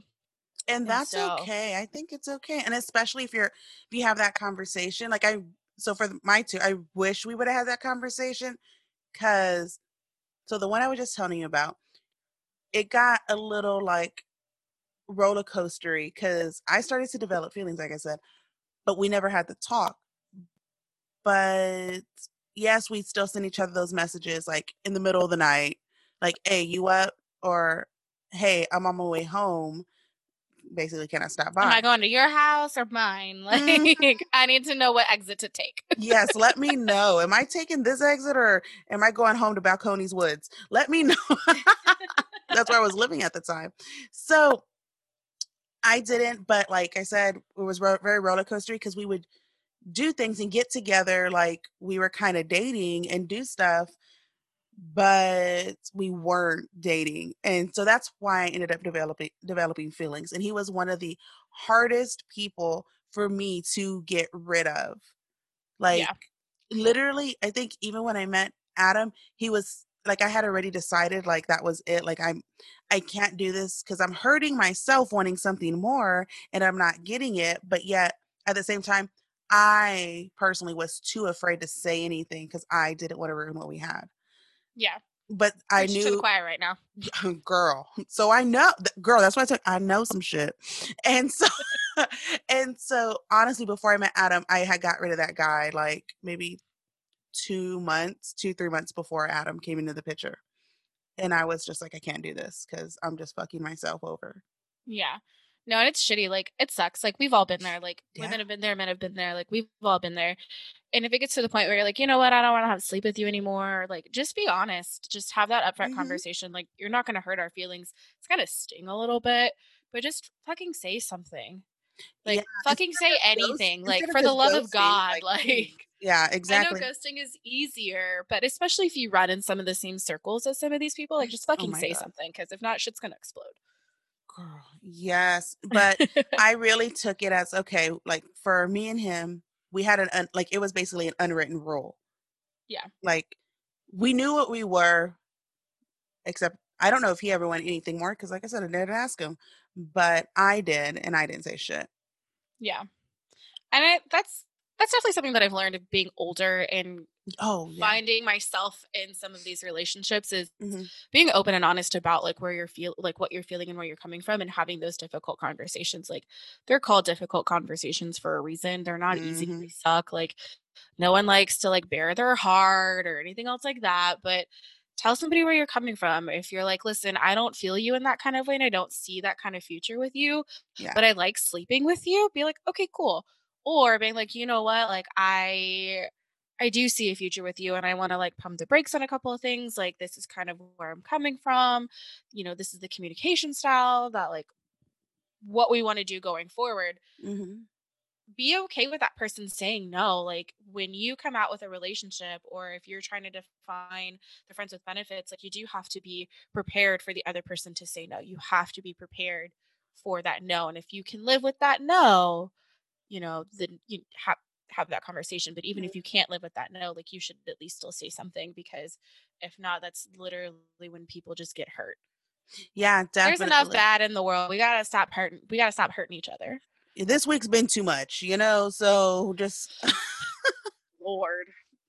[0.70, 4.02] and that's and so, okay i think it's okay and especially if you're if you
[4.02, 5.38] have that conversation like i
[5.78, 8.56] so for my two i wish we would have had that conversation
[9.12, 9.78] because
[10.46, 11.76] so the one i was just telling you about
[12.72, 14.24] it got a little like
[15.08, 18.18] roller coastery because i started to develop feelings like i said
[18.86, 19.98] but we never had the talk.
[21.24, 22.00] But
[22.56, 25.78] yes we still send each other those messages like in the middle of the night
[26.20, 27.14] like hey you up?
[27.42, 27.86] or
[28.32, 29.84] hey i'm on my way home
[30.74, 31.62] basically can I stop by?
[31.62, 33.44] Am I going to your house or mine?
[33.50, 34.22] Like mm-hmm.
[34.32, 35.82] I need to know what exit to take.
[35.98, 37.20] yes, let me know.
[37.20, 40.50] Am I taking this exit or am I going home to Balcones Woods?
[40.70, 41.14] Let me know.
[42.48, 43.72] That's where I was living at the time.
[44.12, 44.64] So
[45.82, 49.26] I didn't, but like I said, it was ro- very roller coaster because we would
[49.90, 53.90] do things and get together like we were kind of dating and do stuff
[54.94, 60.42] but we weren't dating and so that's why i ended up developing developing feelings and
[60.42, 61.16] he was one of the
[61.50, 64.98] hardest people for me to get rid of
[65.80, 66.12] Like yeah.
[66.72, 71.26] literally, I think even when I met Adam, he was like I had already decided
[71.26, 72.04] like that was it.
[72.04, 72.42] Like I'm
[72.90, 77.36] I can't do this because I'm hurting myself wanting something more and I'm not getting
[77.36, 77.60] it.
[77.66, 78.14] But yet
[78.46, 79.10] at the same time,
[79.50, 83.68] I personally was too afraid to say anything because I didn't want to ruin what
[83.68, 84.04] we had.
[84.80, 84.96] Yeah.
[85.28, 86.76] But I knew to choir right now,
[87.44, 87.86] girl.
[88.08, 89.20] So I know, girl.
[89.20, 90.56] That's why I said I know some shit,
[91.04, 91.46] and so,
[92.48, 96.02] and so honestly, before I met Adam, I had got rid of that guy like
[96.24, 96.58] maybe
[97.32, 100.38] two months, two three months before Adam came into the picture,
[101.16, 104.42] and I was just like, I can't do this because I'm just fucking myself over.
[104.84, 105.18] Yeah.
[105.66, 106.28] No, and it's shitty.
[106.28, 107.04] Like it sucks.
[107.04, 107.80] Like we've all been there.
[107.80, 108.24] Like yeah.
[108.24, 109.34] women have been there, men have been there.
[109.34, 110.36] Like we've all been there.
[110.92, 112.52] And if it gets to the point where you're like, you know what, I don't
[112.52, 115.08] want to have to sleep with you anymore, like just be honest.
[115.10, 115.96] Just have that upfront mm-hmm.
[115.96, 116.52] conversation.
[116.52, 117.92] Like you're not gonna hurt our feelings.
[118.18, 119.52] It's gonna sting a little bit,
[119.92, 121.62] but just fucking say something.
[122.24, 123.80] Like yeah, fucking say anything.
[123.80, 125.22] Ghost, like for the love ghosting, of God.
[125.22, 126.80] Like, like yeah, exactly.
[126.80, 129.98] I know ghosting is easier, but especially if you run in some of the same
[129.98, 131.98] circles as some of these people, like just oh fucking oh say God.
[131.98, 132.32] something.
[132.32, 133.44] Cause if not, shit's gonna explode.
[134.40, 136.00] Girl, yes, but
[136.38, 137.90] I really took it as okay.
[138.06, 141.60] Like for me and him, we had an un, like it was basically an unwritten
[141.60, 141.96] rule.
[142.68, 143.36] Yeah, like
[143.92, 145.16] we knew what we were,
[146.24, 148.66] except I don't know if he ever wanted anything more because, like I said, I
[148.66, 149.36] didn't ask him,
[149.76, 151.88] but I did, and I didn't say shit.
[152.58, 152.80] Yeah,
[153.72, 154.44] and I, that's
[154.80, 157.00] that's definitely something that I've learned of being older and
[157.38, 157.86] oh yeah.
[157.86, 160.84] finding myself in some of these relationships is mm-hmm.
[161.12, 163.86] being open and honest about like where you're feel like what you're feeling and where
[163.86, 166.24] you're coming from and having those difficult conversations like
[166.66, 169.28] they're called difficult conversations for a reason they're not mm-hmm.
[169.28, 170.34] easy they suck like
[170.98, 174.46] no one likes to like bare their heart or anything else like that but
[174.96, 178.04] tell somebody where you're coming from if you're like listen i don't feel you in
[178.04, 180.42] that kind of way and i don't see that kind of future with you
[180.78, 180.92] yeah.
[180.94, 183.26] but i like sleeping with you be like okay cool
[183.64, 186.06] or being like you know what like i
[186.60, 188.94] I do see a future with you and I want to like pump the brakes
[188.94, 189.78] on a couple of things.
[189.78, 191.88] Like, this is kind of where I'm coming from.
[192.32, 194.46] You know, this is the communication style that like
[195.46, 197.00] what we want to do going forward.
[197.24, 197.62] Mm-hmm.
[198.36, 200.20] Be okay with that person saying no.
[200.20, 204.54] Like, when you come out with a relationship or if you're trying to define the
[204.54, 207.86] friends with benefits, like, you do have to be prepared for the other person to
[207.86, 208.20] say no.
[208.20, 209.50] You have to be prepared
[209.96, 210.68] for that no.
[210.68, 212.52] And if you can live with that no,
[213.10, 214.38] you know, then you have
[214.70, 215.52] have that conversation.
[215.52, 217.92] But even if you can't live with that no, like you should at least still
[217.92, 218.96] say something because
[219.42, 220.54] if not, that's literally
[220.88, 221.96] when people just get hurt.
[222.74, 223.46] Yeah, definitely.
[223.46, 224.48] There's enough bad in the world.
[224.48, 225.40] We gotta stop hurting.
[225.50, 226.60] We gotta stop hurting each other.
[226.96, 228.70] This week's been too much, you know.
[228.70, 229.72] So just
[231.04, 231.46] Lord.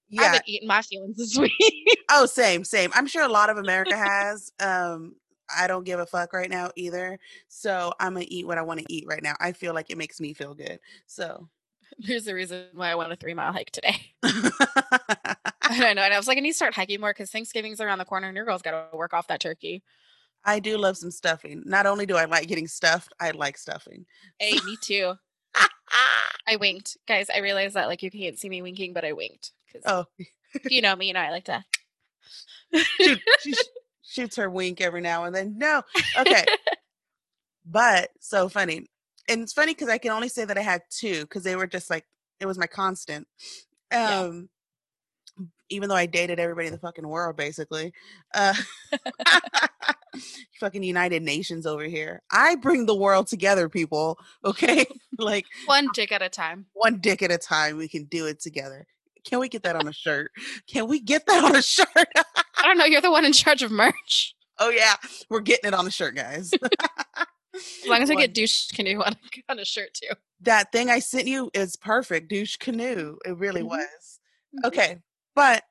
[0.10, 0.24] Yeah.
[0.24, 2.00] I've been eating my feelings this week.
[2.10, 2.92] oh, same, same.
[2.94, 4.52] I'm sure a lot of America has.
[4.60, 5.16] Um,
[5.56, 7.20] I don't give a fuck right now either.
[7.48, 9.36] So I'm gonna eat what I want to eat right now.
[9.40, 10.80] I feel like it makes me feel good.
[11.08, 11.50] So
[12.00, 13.98] there's a reason why I went a three mile hike today.
[14.24, 16.04] I don't know.
[16.04, 18.28] And I was like, I need to start hiking more because Thanksgiving's around the corner
[18.28, 19.84] and your girl's got to work off that turkey.
[20.44, 21.64] I do love some stuffing.
[21.66, 24.06] Not only do I like getting stuffed, I like stuffing.
[24.40, 25.14] Hey, me too.
[26.48, 26.98] I winked.
[27.08, 29.52] Guys, I realized that like you can't see me winking, but I winked.
[29.86, 30.06] Oh.
[30.70, 31.64] you know me, you know, I like to.
[32.74, 33.54] she, she
[34.12, 35.58] shoots her wink every now and then.
[35.58, 35.82] No.
[36.18, 36.46] Okay.
[37.66, 38.88] but so funny
[39.32, 41.68] and it's funny because I can only say that I had two because they were
[41.68, 42.06] just like
[42.40, 43.28] it was my constant.
[43.92, 44.50] Um,
[45.38, 45.46] yeah.
[45.70, 47.94] even though I dated everybody in the fucking world, basically.
[48.34, 48.54] Uh,
[50.60, 52.22] fucking United Nations over here.
[52.32, 54.18] I bring the world together, people.
[54.44, 54.86] Okay,
[55.18, 56.66] like one dick at a time.
[56.74, 57.78] One dick at a time.
[57.78, 58.86] We can do it together.
[59.26, 60.32] Can we get that on a shirt?
[60.68, 61.88] Can we get that on a shirt?
[61.96, 62.86] I don't know.
[62.86, 64.36] You're the one in charge of merch.
[64.60, 64.96] Oh yeah,
[65.30, 66.52] we're getting it on a shirt, guys.
[67.54, 69.16] As long as I get douche canoe on,
[69.50, 70.16] on a shirt too.
[70.42, 72.30] That thing I sent you is perfect.
[72.30, 73.18] Douche canoe.
[73.26, 73.70] It really mm-hmm.
[73.70, 74.20] was.
[74.56, 74.68] Mm-hmm.
[74.68, 75.00] Okay.
[75.36, 75.64] But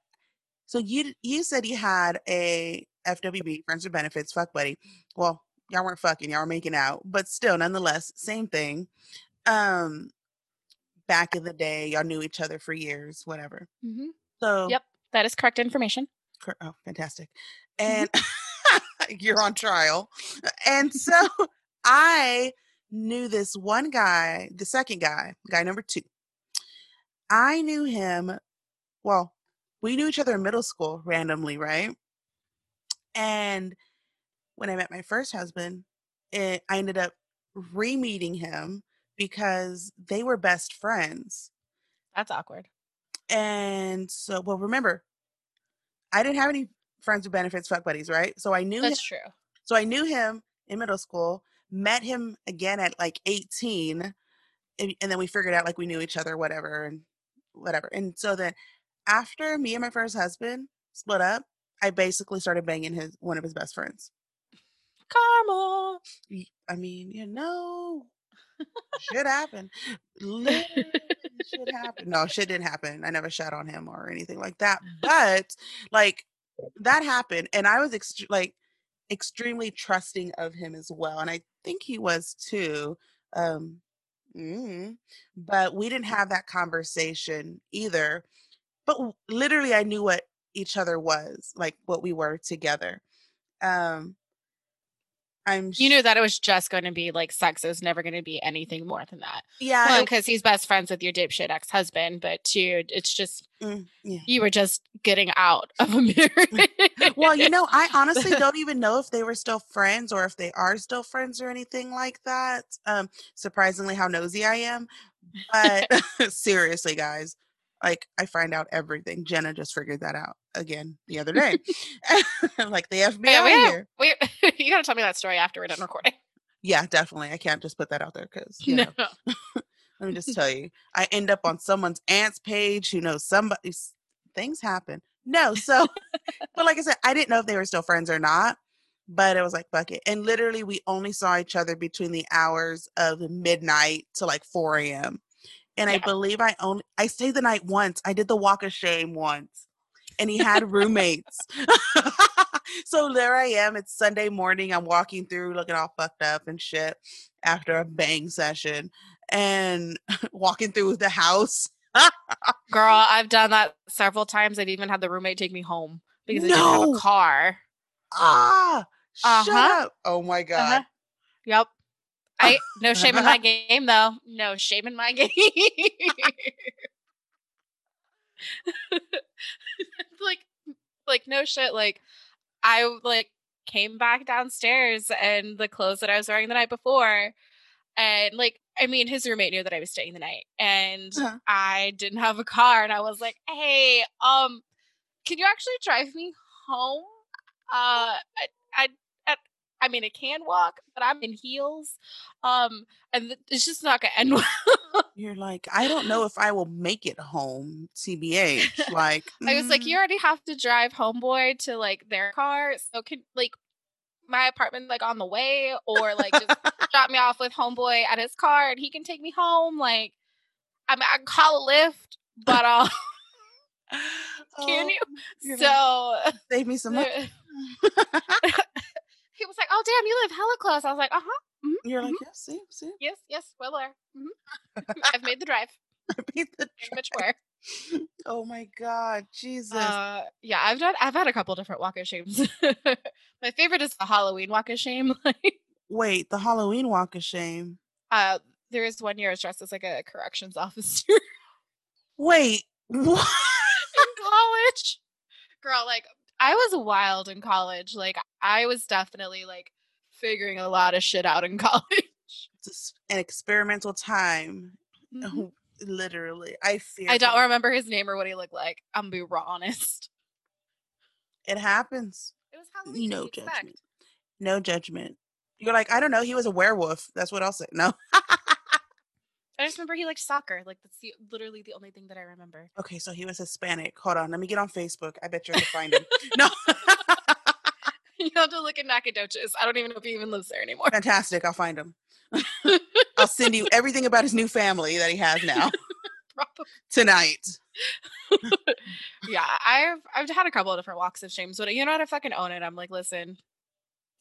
[0.67, 4.79] so you you said you had a FWB, friends with benefits, fuck buddy.
[5.17, 8.89] Well, y'all weren't fucking, y'all were making out, but still nonetheless, same thing.
[9.47, 10.11] Um
[11.11, 13.67] back in the day, y'all knew each other for years, whatever.
[13.85, 14.11] Mm-hmm.
[14.39, 16.07] So Yep, that is correct information.
[16.61, 17.29] Oh, fantastic.
[17.81, 18.09] And
[19.19, 20.09] you're on trial.
[20.65, 21.13] And so
[21.85, 22.53] I
[22.93, 26.03] knew this one guy, the second guy, guy number two.
[27.29, 28.31] I knew him,
[29.03, 29.35] well,
[29.83, 31.93] we knew each other in middle school randomly, right?
[33.17, 33.75] And
[34.55, 35.83] when I met my first husband,
[36.31, 37.15] it, I ended up
[37.55, 38.85] re meeting him
[39.21, 41.51] because they were best friends.
[42.17, 42.69] That's awkward.
[43.29, 45.05] And so, well, remember,
[46.11, 46.69] I didn't have any
[47.03, 48.33] friends with benefits, fuck buddies, right?
[48.41, 49.33] So I knew that's him, true.
[49.65, 54.15] So I knew him in middle school, met him again at like 18
[54.79, 57.03] and, and then we figured out like we knew each other whatever and
[57.53, 57.91] whatever.
[57.93, 58.55] And so then
[59.07, 61.45] after me and my first husband split up,
[61.83, 64.13] I basically started banging his one of his best friends.
[65.11, 65.99] Karma.
[66.71, 68.07] I mean, you know,
[68.99, 69.71] shit happened.
[70.21, 72.09] shit happened.
[72.09, 73.03] No, shit didn't happen.
[73.05, 74.81] I never shot on him or anything like that.
[75.03, 75.55] But
[75.91, 76.25] like
[76.81, 78.55] that happened, and I was ext- like
[79.11, 82.97] extremely trusting of him as well, and I think he was too.
[83.35, 83.77] Um,
[84.37, 84.97] mm,
[85.37, 88.25] but we didn't have that conversation either.
[88.87, 90.23] But literally, I knew what
[90.55, 93.03] each other was, like what we were together.
[93.63, 94.17] Um,
[95.51, 97.65] I'm you knew that it was just going to be like sex.
[97.65, 99.43] It was never going to be anything more than that.
[99.61, 103.87] Yeah, because he's best friends with your dipshit ex husband, but two, it's just mm,
[104.03, 104.21] yeah.
[104.27, 106.71] you were just getting out of a marriage.
[107.17, 110.37] well, you know, I honestly don't even know if they were still friends or if
[110.37, 112.65] they are still friends or anything like that.
[112.87, 114.87] Um, surprisingly, how nosy I am.
[115.53, 117.37] But seriously, guys,
[117.83, 119.25] like I find out everything.
[119.25, 121.59] Jenna just figured that out again the other day.
[122.59, 123.89] like the FBI yeah, we here.
[123.99, 124.15] We,
[124.59, 126.13] you gotta tell me that story after we're done recording.
[126.63, 127.31] Yeah, definitely.
[127.31, 128.87] I can't just put that out there because you no.
[128.99, 129.35] know.
[129.99, 133.73] let me just tell you, I end up on someone's aunt's page who knows somebody.
[134.35, 135.01] Things happen.
[135.27, 135.87] No, so,
[136.55, 138.57] but like I said, I didn't know if they were still friends or not.
[139.13, 142.89] But it was like bucket, and literally, we only saw each other between the hours
[142.97, 145.21] of midnight to like 4 a.m
[145.81, 145.97] and yeah.
[145.97, 148.01] I believe I only I stayed the night once.
[148.05, 149.67] I did the walk of shame once,
[150.19, 151.39] and he had roommates.
[152.85, 153.77] so there I am.
[153.77, 154.73] It's Sunday morning.
[154.73, 156.97] I'm walking through, looking all fucked up and shit
[157.43, 158.91] after a bang session,
[159.31, 159.99] and
[160.33, 161.67] walking through the house.
[162.71, 164.59] Girl, I've done that several times.
[164.59, 166.55] I've even had the roommate take me home because no.
[166.55, 167.57] I didn't have a car.
[168.13, 168.81] Ah,
[169.25, 169.45] uh-huh.
[169.45, 169.93] shut up!
[170.05, 170.49] Oh my uh-huh.
[170.49, 170.73] god.
[170.73, 170.83] Uh-huh.
[171.47, 171.67] Yep.
[172.41, 174.15] I no shame in my game though.
[174.27, 175.31] No shame in my game.
[180.21, 180.41] like
[181.07, 182.01] like no shit like
[182.63, 183.31] I like
[183.67, 187.33] came back downstairs and the clothes that I was wearing the night before
[187.97, 191.39] and like I mean his roommate knew that I was staying the night and uh-huh.
[191.47, 194.63] I didn't have a car and I was like, "Hey, um
[195.27, 196.33] can you actually drive me
[196.67, 197.05] home?"
[197.73, 198.89] Uh I, I
[199.81, 201.99] I mean, it can walk, but I'm in heels.
[202.45, 204.33] Um, and it's just not gonna end
[204.93, 205.05] well.
[205.15, 208.81] You're like, I don't know if I will make it home, CBH.
[208.93, 209.99] Like, I was like, you mm.
[209.99, 213.53] already have to drive homeboy to like their car, so can like
[214.29, 216.47] my apartment like on the way, or like just
[216.93, 219.79] drop me off with homeboy at his car, and he can take me home.
[219.79, 220.13] Like,
[220.89, 222.89] I mean, I can call a Lyft, but uh,
[224.65, 224.91] can oh,
[225.43, 225.57] you?
[225.57, 227.31] So like, save me some money
[229.41, 231.89] he was like, "Oh, damn, you live hella close." I was like, "Uh huh." Mm-hmm,
[231.89, 232.25] You're like, mm-hmm.
[232.27, 233.95] "Yes, see, see." Yes, yes, well there.
[234.17, 234.93] Mm-hmm.
[235.15, 235.69] I've made the drive.
[236.11, 236.95] I made the drive.
[236.95, 237.35] Much where.
[238.27, 239.77] Oh my god, Jesus.
[239.77, 240.95] Uh, yeah, I've done.
[241.01, 242.49] I've had a couple different walk of shames.
[243.43, 245.15] my favorite is the Halloween walk of shame.
[245.91, 247.79] Wait, the Halloween walk of shame.
[248.11, 248.39] Uh,
[248.71, 251.13] there is one year I was dressed as like a corrections officer.
[252.17, 253.29] Wait, what?
[253.29, 255.01] In college,
[255.63, 256.05] girl, like
[256.41, 257.95] I was wild in college.
[257.95, 259.71] Like I was definitely like
[260.11, 261.85] figuring a lot of shit out in college.
[262.59, 264.73] It's an experimental time.
[265.15, 265.47] Mm-hmm.
[265.87, 266.57] Literally.
[266.63, 268.79] I fear I don't remember his name or what he looked like.
[268.95, 270.11] I'm gonna be raw honest.
[271.47, 272.35] It happens.
[272.53, 273.11] It was Halloween.
[273.11, 273.49] No judgment.
[273.49, 273.83] Expect?
[274.41, 275.17] No judgment.
[275.59, 277.09] You're like, I don't know, he was a werewolf.
[277.15, 277.67] That's what I'll say.
[277.73, 277.93] No.
[279.61, 280.63] I just remember he liked soccer.
[280.65, 282.71] Like that's the literally the only thing that I remember.
[282.79, 283.99] Okay, so he was Hispanic.
[283.99, 285.17] Hold on, let me get on Facebook.
[285.23, 286.05] I bet you can find him.
[286.39, 286.49] no.
[288.19, 289.53] you have to look at Nacogdoches.
[289.61, 290.89] I don't even know if he even lives there anymore.
[290.91, 291.45] Fantastic.
[291.45, 291.95] I'll find him.
[293.19, 295.71] I'll send you everything about his new family that he has now.
[296.91, 297.47] Tonight.
[299.29, 302.01] yeah, I've I've had a couple of different walks of shame, but you know what?
[302.01, 302.63] I fucking own it.
[302.63, 303.37] I'm like, listen,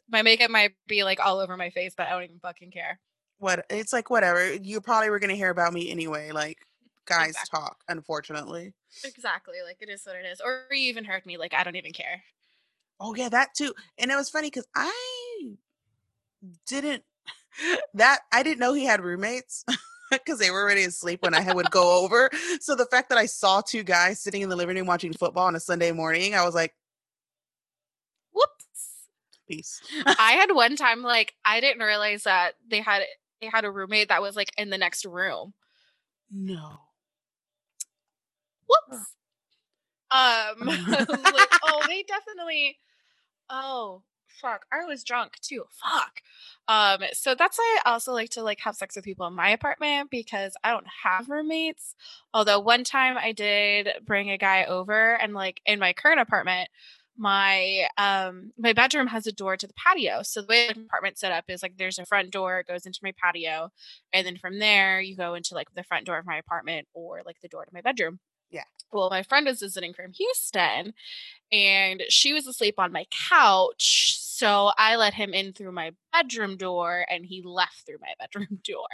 [0.09, 2.99] my makeup might be like all over my face, but I don't even fucking care
[3.39, 6.59] what it's like whatever you probably were going to hear about me anyway like
[7.05, 7.59] guys exactly.
[7.59, 8.73] talk unfortunately.
[9.03, 11.75] Exactly like it is what it is or you even heard me like i don't
[11.75, 12.23] even care.
[12.99, 15.55] Oh yeah that too and it was funny because i
[16.67, 17.03] didn't
[17.93, 19.65] that i didn't know he had roommates
[20.11, 23.25] because they were already asleep when i would go over so the fact that i
[23.25, 26.43] saw two guys sitting in the living room watching football on a sunday morning i
[26.43, 26.73] was like
[28.33, 29.07] whoops.
[29.47, 29.81] Peace.
[30.05, 33.03] I had one time like i didn't realize that they had
[33.41, 35.53] they had a roommate that was like in the next room.
[36.31, 36.79] No.
[38.67, 39.15] Whoops.
[40.11, 42.77] Um like, oh, they definitely
[43.49, 44.03] oh,
[44.41, 45.63] fuck, I was drunk too.
[45.69, 46.21] Fuck.
[46.67, 49.49] Um, so that's why I also like to like have sex with people in my
[49.49, 51.95] apartment because I don't have roommates.
[52.33, 56.69] Although one time I did bring a guy over and like in my current apartment,
[57.19, 60.23] my um my bedroom has a door to the patio.
[60.23, 62.85] So the way the apartment set up is like there's a front door, it goes
[62.85, 63.71] into my patio,
[64.13, 67.21] and then from there you go into like the front door of my apartment or
[67.25, 68.19] like the door to my bedroom.
[68.49, 68.63] Yeah.
[68.91, 70.93] Well, my friend was visiting from Houston
[71.51, 74.17] and she was asleep on my couch.
[74.19, 78.59] So I let him in through my bedroom door and he left through my bedroom
[78.63, 78.87] door.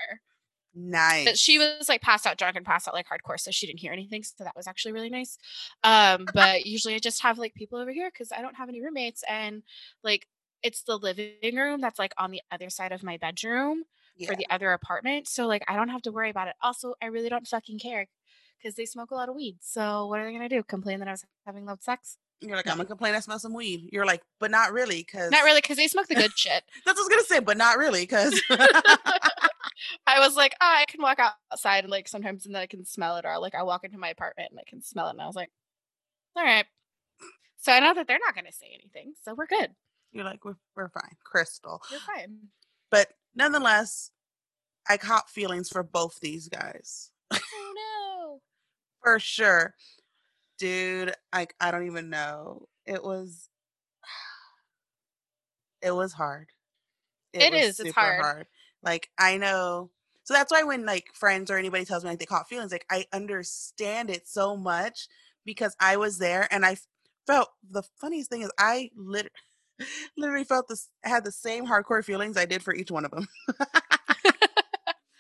[0.76, 1.26] Nice.
[1.26, 3.80] But she was like passed out drunk and passed out like hardcore, so she didn't
[3.80, 4.24] hear anything.
[4.24, 5.38] So that was actually really nice.
[5.84, 8.82] Um, but usually I just have like people over here because I don't have any
[8.82, 9.64] roommates, and
[10.04, 10.28] like
[10.64, 13.84] it's the living room that's like on the other side of my bedroom
[14.18, 14.28] yeah.
[14.28, 15.28] for the other apartment.
[15.28, 16.56] So like I don't have to worry about it.
[16.62, 18.08] Also, I really don't fucking care
[18.58, 19.58] because they smoke a lot of weed.
[19.62, 20.64] So what are they gonna do?
[20.64, 22.18] Complain that I was having loud sex?
[22.42, 22.68] You're like.
[22.68, 23.90] I'm gonna complain I smell some weed.
[23.92, 26.64] You're like, but not really, because not really, because they smoke the good shit.
[26.86, 28.42] That's what I was gonna say, but not really, because
[30.16, 32.86] I was like, oh, I can walk outside and like sometimes and then I can
[32.86, 35.22] smell it, or like I walk into my apartment and I can smell it, and
[35.22, 35.50] I was like,
[36.36, 36.66] all right.
[37.58, 39.72] So I know that they're not gonna say anything, so we're good.
[40.12, 41.82] You're like, we're we're fine, Crystal.
[41.92, 42.38] You're fine.
[42.92, 44.12] But nonetheless,
[44.88, 47.12] I caught feelings for both these guys.
[47.32, 48.42] Oh no.
[49.04, 49.76] for sure
[50.58, 53.50] dude like i don't even know it was
[55.82, 56.48] it was hard
[57.34, 58.22] it, it is it's hard.
[58.22, 58.48] hard
[58.82, 59.92] like i know
[60.26, 62.86] so that's why when like friends or anybody tells me like they caught feelings like
[62.92, 65.08] i understand it so much
[65.46, 66.76] because i was there and i
[67.26, 69.32] felt the funniest thing is i lit-
[70.18, 73.28] literally felt this had the same hardcore feelings i did for each one of them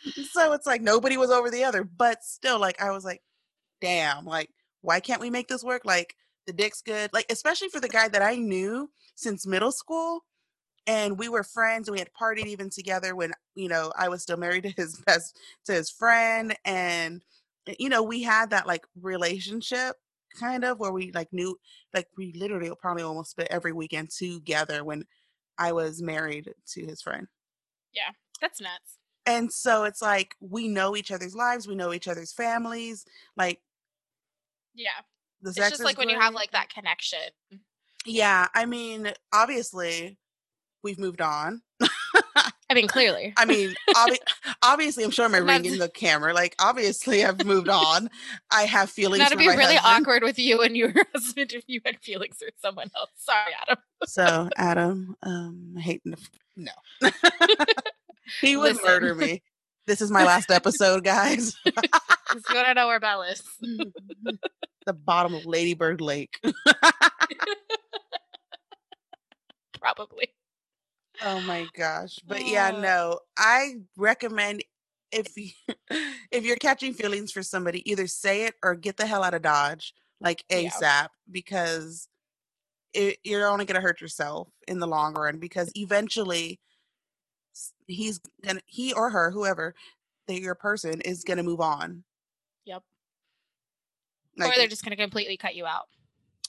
[0.31, 3.21] so it's like nobody was over the other but still like i was like
[3.81, 4.49] damn like
[4.85, 5.81] why can't we make this work?
[5.83, 6.15] Like
[6.47, 7.11] the dick's good.
[7.11, 10.23] Like especially for the guy that I knew since middle school
[10.87, 14.21] and we were friends and we had partied even together when you know I was
[14.21, 17.21] still married to his best to his friend and
[17.67, 19.95] eh, you know we had that like relationship
[20.39, 21.57] kind of where we like knew
[21.93, 25.05] like we literally probably almost spent every weekend together when
[25.57, 27.27] I was married to his friend.
[27.93, 28.97] Yeah, that's nuts.
[29.25, 33.05] And so it's like we know each other's lives, we know each other's families.
[33.37, 33.61] Like
[34.73, 34.89] yeah.
[35.43, 37.19] It's just like when you have like that connection.
[38.05, 40.17] Yeah, I mean, obviously,
[40.85, 41.61] we've moved on.
[42.69, 43.33] I mean, clearly.
[43.37, 44.17] I mean, obvi-
[44.63, 46.33] obviously, I'm sure I'm ringing the camera.
[46.33, 48.09] Like, obviously, I've moved on.
[48.51, 49.19] I have feelings.
[49.19, 50.03] That'd be really husband.
[50.03, 53.09] awkward with you and your husband if you had feelings for someone else.
[53.15, 53.83] Sorry, Adam.
[54.05, 56.15] so, Adam, um, I hate to,
[56.55, 56.71] no.
[58.41, 58.85] he would Listen.
[58.85, 59.41] murder me.
[59.87, 61.55] This is my last episode, guys.
[62.33, 63.43] Just go to know where Belle is.
[63.61, 66.39] the bottom of Ladybird Lake.
[69.79, 70.29] Probably.
[71.23, 72.19] Oh my gosh.
[72.27, 72.81] But yeah, uh.
[72.81, 73.19] no.
[73.37, 74.63] I recommend
[75.11, 75.49] if you,
[76.31, 79.41] if you're catching feelings for somebody, either say it or get the hell out of
[79.41, 81.07] Dodge like ASAP yeah.
[81.31, 82.07] because
[82.93, 86.59] it, you're only going to hurt yourself in the long run because eventually
[87.87, 89.73] he's gonna he or her whoever
[90.27, 92.03] that your person is gonna move on
[92.65, 92.83] Yep.
[94.37, 95.87] Like, or they're just going to completely cut you out.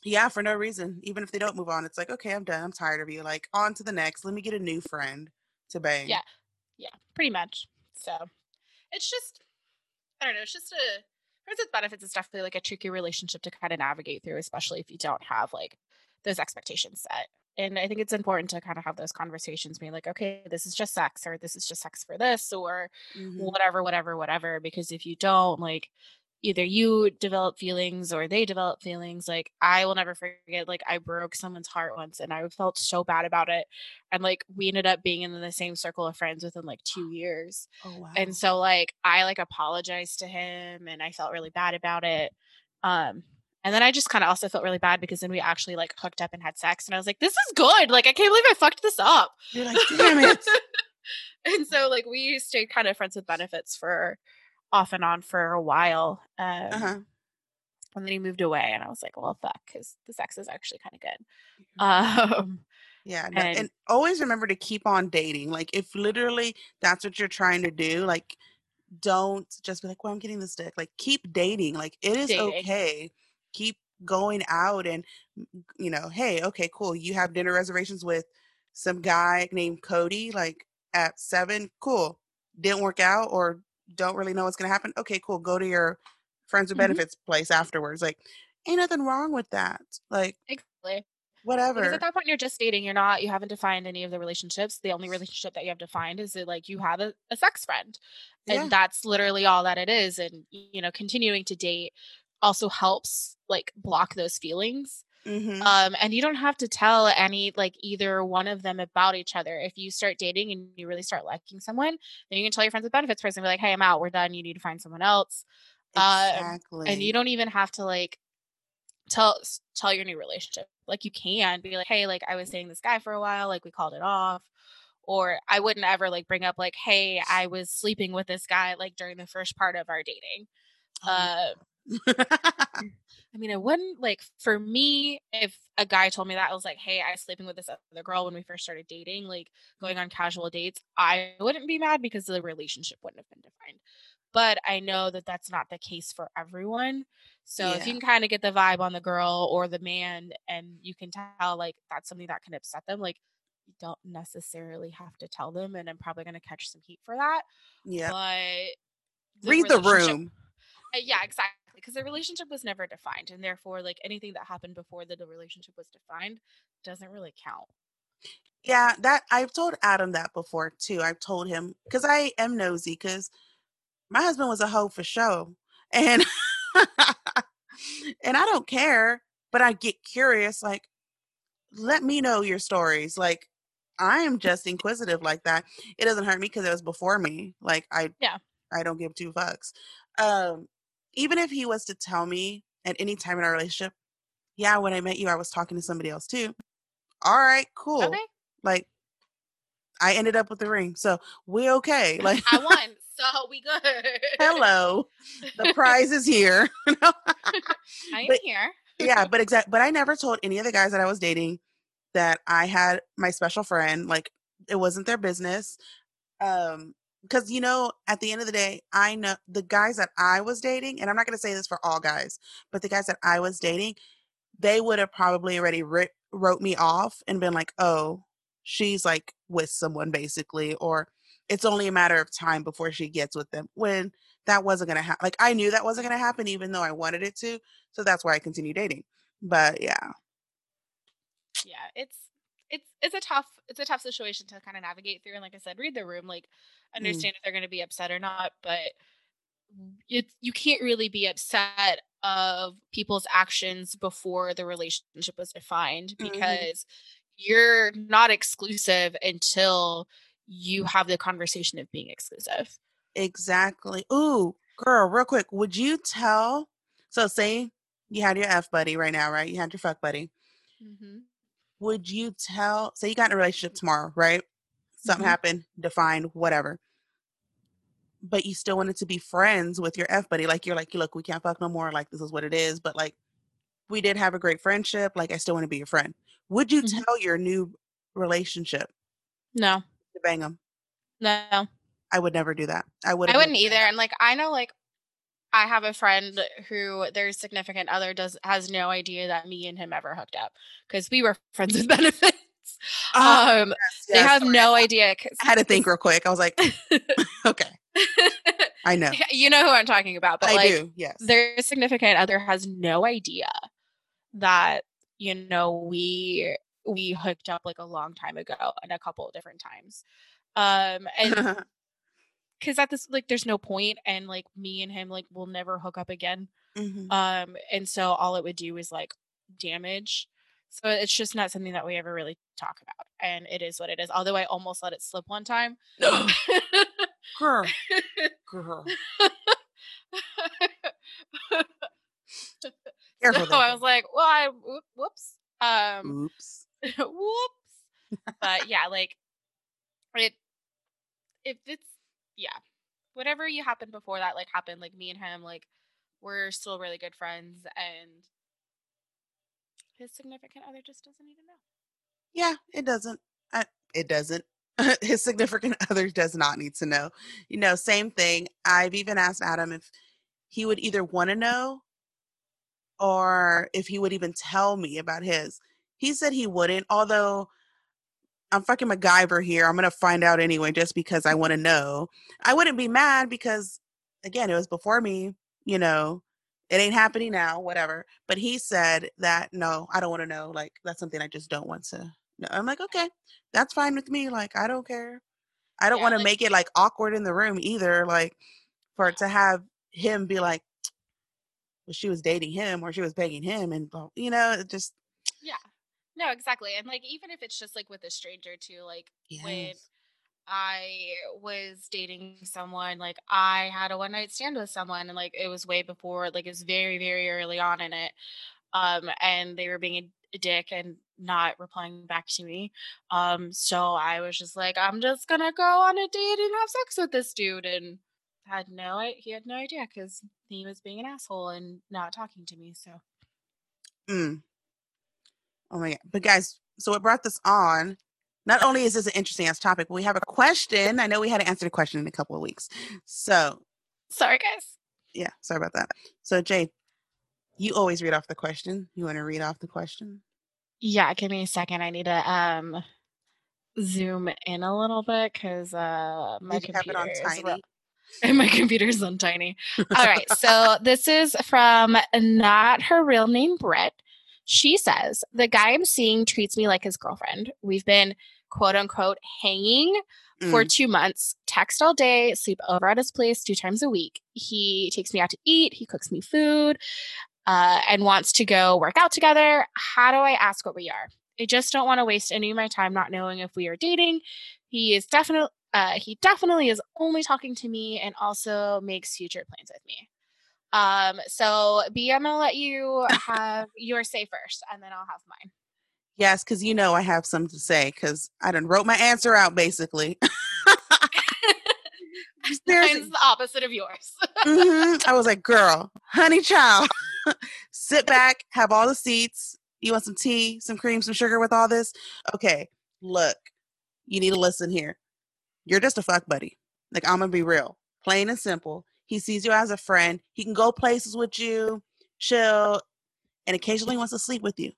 [0.03, 1.01] Yeah, for no reason.
[1.03, 2.63] Even if they don't move on, it's like, okay, I'm done.
[2.63, 3.23] I'm tired of you.
[3.23, 4.25] Like, on to the next.
[4.25, 5.31] Let me get a new friend
[5.71, 6.09] to bang.
[6.09, 6.21] Yeah.
[6.79, 7.67] Yeah, pretty much.
[7.95, 8.13] So
[8.93, 9.41] it's just,
[10.21, 10.43] I don't know.
[10.43, 11.03] It's just a,
[11.47, 12.05] there's its benefits.
[12.05, 15.23] It's definitely like a tricky relationship to kind of navigate through, especially if you don't
[15.25, 15.79] have like
[16.25, 17.29] those expectations set.
[17.59, 20.67] And I think it's important to kind of have those conversations, being like, okay, this
[20.67, 23.39] is just sex, or this is just sex for this, or mm-hmm.
[23.39, 24.61] whatever, whatever, whatever.
[24.61, 25.89] Because if you don't, like,
[26.47, 30.99] either you develop feelings or they develop feelings like i will never forget like i
[30.99, 33.67] broke someone's heart once and i felt so bad about it
[34.13, 37.11] and like we ended up being in the same circle of friends within like two
[37.11, 38.11] years oh, wow.
[38.17, 42.33] and so like i like apologized to him and i felt really bad about it
[42.83, 43.23] um
[43.65, 45.93] and then I just kind of also felt really bad because then we actually like
[45.99, 46.87] hooked up and had sex.
[46.87, 47.91] And I was like, this is good.
[47.91, 49.33] Like, I can't believe I fucked this up.
[49.51, 50.39] You're like, damn it.
[51.45, 54.19] and so, like, we stayed kind of friends with benefits for
[54.73, 56.23] off and on for a while.
[56.39, 56.99] Um, uh-huh.
[57.95, 60.49] And then he moved away, and I was like, well, fuck, because the sex is
[60.49, 61.83] actually kind of good.
[61.83, 62.61] Um,
[63.05, 63.29] yeah.
[63.33, 65.51] No, and, and always remember to keep on dating.
[65.51, 68.37] Like, if literally that's what you're trying to do, like,
[69.01, 70.75] don't just be like, well, I'm getting this dick.
[70.77, 71.75] Like, keep dating.
[71.75, 72.55] Like, it is dating.
[72.59, 73.11] okay.
[73.55, 75.05] Keep going out and,
[75.79, 76.95] you know, hey, okay, cool.
[76.95, 78.27] You have dinner reservations with
[78.75, 81.71] some guy named Cody, like at seven.
[81.81, 82.19] Cool.
[82.61, 83.61] Didn't work out or
[83.95, 85.39] don't really know what's going to happen, okay, cool.
[85.39, 85.99] Go to your
[86.47, 86.93] friends with mm-hmm.
[86.93, 88.03] benefits place afterwards.
[88.03, 88.19] Like,
[88.67, 89.83] ain't nothing wrong with that.
[90.11, 91.05] Like, exactly.
[91.45, 91.81] whatever.
[91.81, 92.85] Because at that point, you're just dating.
[92.85, 93.23] You're not.
[93.23, 94.79] You haven't defined any of the relationships.
[94.83, 97.65] The only relationship that you have defined is that like you have a, a sex
[97.65, 97.99] friend,
[98.49, 98.69] and yeah.
[98.69, 100.19] that's literally all that it is.
[100.19, 101.93] And you know, continuing to date
[102.43, 105.05] also helps like block those feelings.
[105.27, 105.63] Mm-hmm.
[105.63, 109.35] Um, and you don't have to tell any like either one of them about each
[109.35, 109.59] other.
[109.59, 111.99] If you start dating and you really start liking someone,
[112.31, 114.01] then you can tell your friends with benefits person, be like, "Hey, I'm out.
[114.01, 114.35] We're done.
[114.35, 115.45] You need to find someone else."
[115.95, 116.87] Exactly.
[116.89, 118.19] Um, and you don't even have to like
[119.11, 119.41] tell
[119.75, 120.67] tell your new relationship.
[120.87, 123.49] Like you can be like, "Hey, like I was dating this guy for a while.
[123.49, 124.43] Like we called it off."
[125.03, 128.75] Or I wouldn't ever like bring up like, "Hey, I was sleeping with this guy
[128.79, 130.47] like during the first part of our dating."
[131.05, 131.11] Oh.
[131.11, 131.55] Uh,
[133.37, 136.65] I mean, I wouldn't like for me if a guy told me that I was
[136.65, 139.49] like, "Hey, I was sleeping with this other girl when we first started dating, like
[139.81, 143.81] going on casual dates." I wouldn't be mad because the relationship wouldn't have been defined.
[144.33, 147.05] But I know that that's not the case for everyone.
[147.45, 147.77] So yeah.
[147.77, 150.79] if you can kind of get the vibe on the girl or the man, and
[150.83, 153.17] you can tell like that's something that can upset them, like
[153.67, 155.77] you don't necessarily have to tell them.
[155.77, 157.43] And I'm probably going to catch some heat for that.
[157.85, 158.11] Yeah.
[158.11, 160.33] But the read the room.
[160.95, 164.75] Uh, yeah, exactly because the relationship was never defined and therefore like anything that happened
[164.75, 166.39] before the, the relationship was defined
[166.83, 167.67] doesn't really count.
[168.65, 172.93] Yeah that i've told adam that before too i've told him because i am nosy
[172.93, 173.31] because
[174.11, 175.55] my husband was a hoe for show
[175.93, 176.25] and
[178.25, 179.23] and i don't care
[179.53, 180.83] but i get curious like
[181.79, 183.47] let me know your stories like
[184.01, 185.65] i am just inquisitive like that
[185.97, 188.39] it doesn't hurt me because it was before me like i yeah.
[188.73, 189.73] I don't give two fucks
[190.19, 190.67] um
[191.17, 193.93] even if he was to tell me at any time in our relationship,
[194.57, 196.55] yeah, when I met you, I was talking to somebody else too.
[197.23, 198.05] All right, cool.
[198.05, 198.19] Okay.
[198.63, 198.87] Like,
[200.01, 202.19] I ended up with the ring, so we okay.
[202.23, 204.07] Like, I won, so we good.
[204.39, 205.09] hello,
[205.57, 206.69] the prize is here.
[206.87, 208.71] I'm but, here.
[208.99, 209.71] yeah, but exact.
[209.71, 211.59] But I never told any of the guys that I was dating
[212.15, 214.07] that I had my special friend.
[214.07, 214.31] Like,
[214.69, 215.79] it wasn't their business.
[216.41, 216.95] Um,
[217.29, 220.41] because you know at the end of the day i know the guys that i
[220.41, 222.39] was dating and i'm not going to say this for all guys
[222.73, 223.95] but the guys that i was dating
[224.59, 228.23] they would have probably already writ- wrote me off and been like oh
[228.63, 231.09] she's like with someone basically or
[231.49, 234.11] it's only a matter of time before she gets with them when
[234.47, 236.83] that wasn't going to happen like i knew that wasn't going to happen even though
[236.83, 237.59] i wanted it to
[237.93, 239.03] so that's why i continued dating
[239.43, 240.13] but yeah.
[241.65, 242.17] Yeah it's
[242.71, 245.55] it's it's a tough it's a tough situation to kind of navigate through and like
[245.55, 246.49] i said read the room like
[246.95, 246.97] Mm.
[246.97, 247.37] understand mm.
[247.37, 248.93] if they're going to be upset or not, but
[250.09, 256.31] you you can't really be upset of people's actions before the relationship was defined mm-hmm.
[256.31, 257.35] because mm-hmm.
[257.37, 260.09] you're not exclusive until
[260.47, 262.79] you have the conversation of being exclusive.
[263.15, 264.05] Exactly.
[264.13, 266.69] Ooh, girl, real quick, would you tell?
[267.11, 267.71] So, say
[268.09, 269.49] you had your F buddy right now, right?
[269.49, 270.31] You had your fuck buddy.
[270.83, 271.19] Mm-hmm.
[271.81, 272.93] Would you tell?
[272.95, 274.43] Say you got in a relationship tomorrow, right?
[274.97, 275.31] Something mm-hmm.
[275.31, 276.79] happened, defined, whatever
[278.29, 280.47] but you still wanted to be friends with your F buddy.
[280.47, 281.93] Like you're like, look, we can't fuck no more.
[281.93, 282.81] Like this is what it is.
[282.81, 283.15] But like
[283.89, 285.13] we did have a great friendship.
[285.15, 286.15] Like I still want to be your friend.
[286.49, 287.03] Would you mm-hmm.
[287.03, 287.73] tell your new
[288.15, 288.91] relationship?
[289.55, 289.77] No.
[290.15, 290.59] To bang them?
[291.21, 291.67] No.
[292.13, 292.85] I would never do that.
[293.05, 293.31] I would.
[293.31, 293.77] I wouldn't either.
[293.77, 294.73] And like I know, like
[295.57, 296.39] I have a friend
[296.69, 300.53] who their significant other does has no idea that me and him ever hooked up
[300.87, 302.37] because we were friends with benefits.
[303.15, 303.77] Uh, um, yes,
[304.07, 304.07] yes.
[304.09, 305.15] they have no idea.
[305.43, 306.27] I had to think real quick.
[306.27, 306.61] I was like,
[307.47, 307.71] okay.
[308.85, 309.11] I know.
[309.31, 310.93] You know who I'm talking about, but I like, do.
[310.95, 311.17] Yes.
[311.21, 313.49] Their significant other has no idea
[314.35, 314.85] that
[315.19, 316.55] you know we
[316.87, 320.05] we hooked up like a long time ago and a couple of different times.
[320.55, 321.65] Um and
[322.59, 325.79] because at this like there's no point and like me and him like will never
[325.79, 326.49] hook up again.
[326.77, 327.11] Mm-hmm.
[327.11, 329.15] Um and so all it would do is like
[329.59, 330.29] damage.
[330.69, 333.07] So it's just not something that we ever really talk about.
[333.21, 334.11] And it is what it is.
[334.11, 335.79] Although I almost let it slip one time.
[337.39, 337.65] Girl.
[338.51, 338.85] Girl.
[342.61, 342.71] so
[343.23, 344.49] I was like, well, I
[344.95, 345.35] whoops.
[345.61, 346.67] Um Oops.
[346.99, 348.23] whoops.
[348.41, 349.17] But yeah, like
[350.15, 350.35] it
[351.45, 351.89] if it's
[352.37, 352.57] yeah.
[353.15, 355.67] Whatever you happened before that like happened, like me and him, like
[356.21, 358.11] we're still really good friends and
[359.99, 361.55] his significant other just doesn't even know.
[362.35, 363.21] Yeah, it doesn't.
[363.53, 363.65] I,
[363.95, 364.45] it doesn't.
[365.01, 367.11] his significant other does not need to know.
[367.49, 368.49] You know, same thing.
[368.65, 369.91] I've even asked Adam if
[370.49, 371.81] he would either want to know
[372.99, 375.61] or if he would even tell me about his.
[375.97, 377.49] He said he wouldn't, although
[378.53, 379.67] I'm fucking MacGyver here.
[379.67, 382.09] I'm going to find out anyway just because I want to know.
[382.43, 383.81] I wouldn't be mad because,
[384.25, 385.35] again, it was before me,
[385.65, 386.23] you know,
[386.71, 388.07] it ain't happening now, whatever.
[388.27, 390.51] But he said that no, I don't want to know.
[390.55, 392.49] Like that's something I just don't want to know.
[392.51, 393.09] I'm like, okay,
[393.53, 394.29] that's fine with me.
[394.29, 395.21] Like I don't care.
[395.81, 398.07] I don't yeah, want to like, make it like awkward in the room either.
[398.07, 398.37] Like
[398.97, 400.63] for to have him be like,
[401.87, 404.93] well, she was dating him or she was begging him, and you know, just
[405.43, 405.55] yeah,
[406.17, 406.71] no, exactly.
[406.77, 409.45] And like even if it's just like with a stranger too, like yes.
[409.45, 409.73] when
[410.49, 415.35] I was dating someone, like I had a one night stand with someone, and like
[415.35, 418.13] it was way before, like it was very very early on in it,
[418.73, 422.73] um, and they were being a dick and not replying back to me.
[423.11, 426.69] Um, so I was just like, I'm just gonna go on a date and have
[426.69, 427.99] sex with this dude, and
[428.45, 432.47] had no he had no idea because he was being an asshole and not talking
[432.47, 432.73] to me.
[432.75, 433.01] So,
[434.09, 434.43] mm.
[435.71, 435.99] Oh my god!
[436.11, 437.97] But guys, so what brought this on?
[438.45, 441.01] Not only is this an interesting ass topic, but we have a question.
[441.01, 442.69] I know we had to answer the question in a couple of weeks.
[443.05, 443.63] So,
[444.09, 444.77] sorry guys.
[445.15, 445.91] Yeah, sorry about that.
[446.23, 446.71] So, Jay,
[447.59, 448.89] you always read off the question.
[448.95, 450.21] You want to read off the question?
[450.81, 451.83] Yeah, give me a second.
[451.83, 452.83] I need to um
[453.81, 457.61] zoom in a little bit because uh my computer is tiny?
[458.23, 459.57] and my computer's on tiny.
[459.79, 463.95] All right, so this is from not her real name, Brett.
[464.47, 467.53] She says the guy I'm seeing treats me like his girlfriend.
[467.63, 468.15] We've been
[468.49, 470.01] quote unquote hanging
[470.41, 470.51] mm.
[470.51, 474.21] for two months, text all day, sleep over at his place two times a week.
[474.35, 476.79] He takes me out to eat, he cooks me food
[477.47, 479.67] uh, and wants to go work out together.
[479.75, 481.09] How do I ask what we are?
[481.41, 483.77] I just don't want to waste any of my time not knowing if we are
[483.77, 484.21] dating.
[484.69, 489.45] He is definitely uh, he definitely is only talking to me and also makes future
[489.47, 490.09] plans with me.
[490.73, 495.23] Um, so B, I'm gonna let you have your say first, and then I'll have
[495.29, 495.51] mine.
[496.17, 499.35] Yes, because you know I have something to say because I done wrote my answer
[499.35, 500.19] out basically.
[502.67, 504.15] Mine's the opposite of yours.
[504.45, 505.09] mm-hmm.
[505.09, 506.89] I was like, girl, honey child,
[507.71, 509.59] sit back, have all the seats.
[509.81, 511.93] You want some tea, some cream, some sugar with all this?
[512.35, 512.69] Okay,
[513.03, 513.37] look,
[514.07, 514.99] you need to listen here.
[515.65, 516.57] You're just a fuck buddy.
[516.93, 518.85] Like, I'm to be real, plain and simple.
[519.07, 520.21] He sees you as a friend.
[520.33, 521.83] He can go places with you,
[522.19, 522.81] chill,
[523.47, 524.73] and occasionally wants to sleep with you.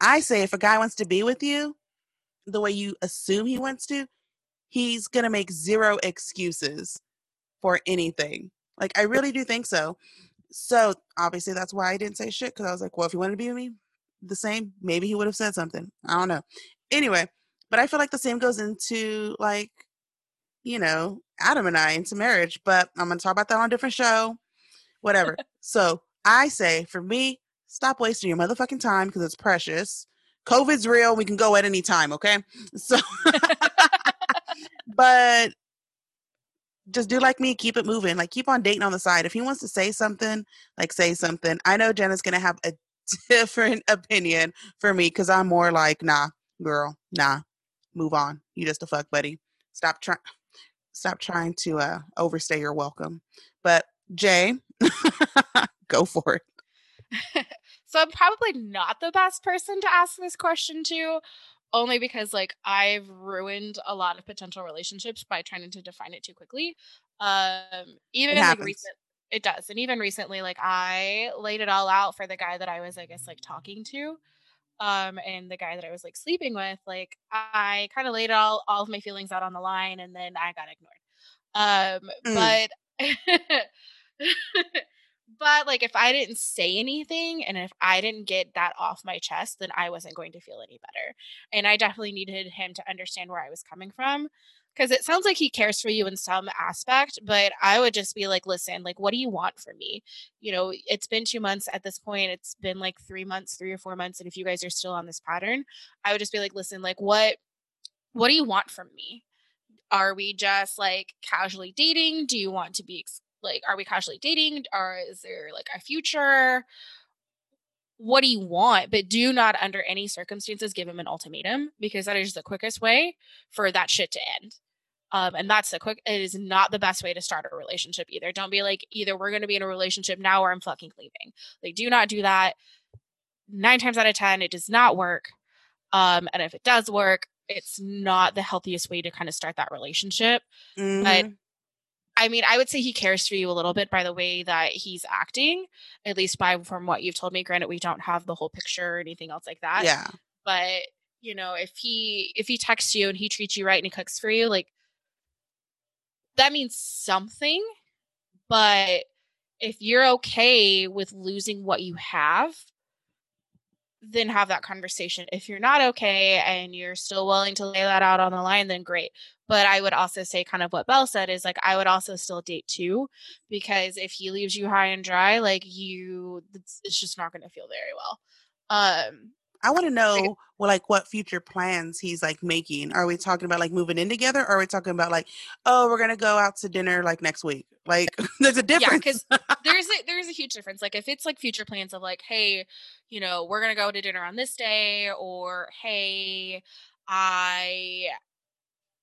[0.00, 1.76] I say if a guy wants to be with you
[2.46, 4.06] the way you assume he wants to,
[4.68, 7.00] he's going to make zero excuses
[7.62, 8.50] for anything.
[8.78, 9.96] Like, I really do think so.
[10.50, 13.18] So, obviously, that's why I didn't say shit because I was like, well, if he
[13.18, 13.70] wanted to be with me
[14.20, 15.90] the same, maybe he would have said something.
[16.06, 16.42] I don't know.
[16.90, 17.26] Anyway,
[17.70, 19.70] but I feel like the same goes into like,
[20.64, 23.66] you know, Adam and I into marriage, but I'm going to talk about that on
[23.66, 24.36] a different show.
[25.02, 25.36] Whatever.
[25.60, 30.06] so, I say for me, stop wasting your motherfucking time because it's precious.
[30.46, 31.16] COVID's real.
[31.16, 32.38] We can go at any time, okay?
[32.76, 32.96] So
[34.86, 35.52] but
[36.90, 38.16] just do like me, keep it moving.
[38.16, 39.26] Like keep on dating on the side.
[39.26, 40.44] If he wants to say something,
[40.78, 41.58] like say something.
[41.64, 42.72] I know Jenna's gonna have a
[43.28, 46.28] different opinion for me because I'm more like, nah,
[46.62, 47.40] girl, nah,
[47.94, 48.40] move on.
[48.54, 49.38] You just a fuck buddy.
[49.72, 50.18] Stop trying
[50.94, 53.20] stop trying to uh overstay your welcome.
[53.62, 53.84] But
[54.14, 54.54] Jay,
[55.88, 56.42] go for it.
[57.86, 61.20] so I'm probably not the best person to ask this question to
[61.72, 66.22] only because like I've ruined a lot of potential relationships by trying to define it
[66.22, 66.76] too quickly.
[67.20, 68.94] Um even like recent
[69.30, 69.68] it does.
[69.68, 72.96] And even recently like I laid it all out for the guy that I was
[72.96, 74.16] I guess like talking to
[74.80, 78.30] um and the guy that I was like sleeping with like I kind of laid
[78.30, 81.00] all all of my feelings out on the line and then I got ignored.
[81.54, 82.68] Um mm.
[82.98, 83.62] but
[85.38, 89.18] But like if I didn't say anything and if I didn't get that off my
[89.18, 91.14] chest, then I wasn't going to feel any better.
[91.52, 94.28] And I definitely needed him to understand where I was coming from
[94.74, 98.14] because it sounds like he cares for you in some aspect, but I would just
[98.14, 100.02] be like, listen, like, what do you want from me?
[100.40, 102.30] You know, it's been two months at this point.
[102.30, 104.18] It's been like three months, three or four months.
[104.20, 105.64] And if you guys are still on this pattern,
[106.04, 107.36] I would just be like, listen, like, what,
[108.12, 109.24] what do you want from me?
[109.90, 112.26] Are we just like casually dating?
[112.26, 113.06] Do you want to be
[113.42, 114.64] like, are we casually dating?
[114.72, 116.64] Or is there like a future?
[117.98, 118.90] What do you want?
[118.90, 122.80] But do not, under any circumstances, give him an ultimatum because that is the quickest
[122.80, 123.16] way
[123.52, 124.56] for that shit to end.
[125.12, 128.08] Um, and that's the quick, it is not the best way to start a relationship
[128.10, 128.32] either.
[128.32, 130.90] Don't be like, either we're going to be in a relationship now or I'm fucking
[130.98, 131.32] leaving.
[131.62, 132.54] Like, do not do that.
[133.48, 135.26] Nine times out of 10, it does not work.
[135.92, 139.56] Um, and if it does work, it's not the healthiest way to kind of start
[139.56, 140.42] that relationship.
[140.78, 141.04] Mm-hmm.
[141.04, 141.32] But
[142.16, 144.42] I mean, I would say he cares for you a little bit by the way
[144.44, 145.66] that he's acting,
[146.04, 147.42] at least by from what you've told me.
[147.42, 149.84] Granted, we don't have the whole picture or anything else like that.
[149.84, 150.06] Yeah.
[150.44, 150.82] But
[151.20, 153.90] you know, if he if he texts you and he treats you right and he
[153.90, 154.68] cooks for you, like
[156.36, 157.64] that means something.
[158.48, 159.04] But
[159.60, 162.54] if you're okay with losing what you have,
[164.02, 165.26] then have that conversation.
[165.32, 168.68] If you're not okay and you're still willing to lay that out on the line,
[168.68, 169.12] then great.
[169.48, 172.16] But I would also say, kind of what Belle said, is like, I would also
[172.16, 173.08] still date too,
[173.48, 177.42] because if he leaves you high and dry, like you, it's, it's just not going
[177.42, 178.20] to feel very well.
[178.68, 179.30] Um,
[179.64, 182.92] I want to know well, like what future plans he's like making.
[182.92, 185.26] Are we talking about like moving in together, or are we talking about like,
[185.66, 187.66] oh, we're gonna go out to dinner like next week?
[187.86, 188.10] Like,
[188.40, 189.24] there's a difference.
[189.30, 190.80] Yeah, because there's a there's a huge difference.
[190.80, 192.66] Like, if it's like future plans of like, hey,
[193.10, 196.62] you know, we're gonna go to dinner on this day, or hey,
[197.08, 198.06] I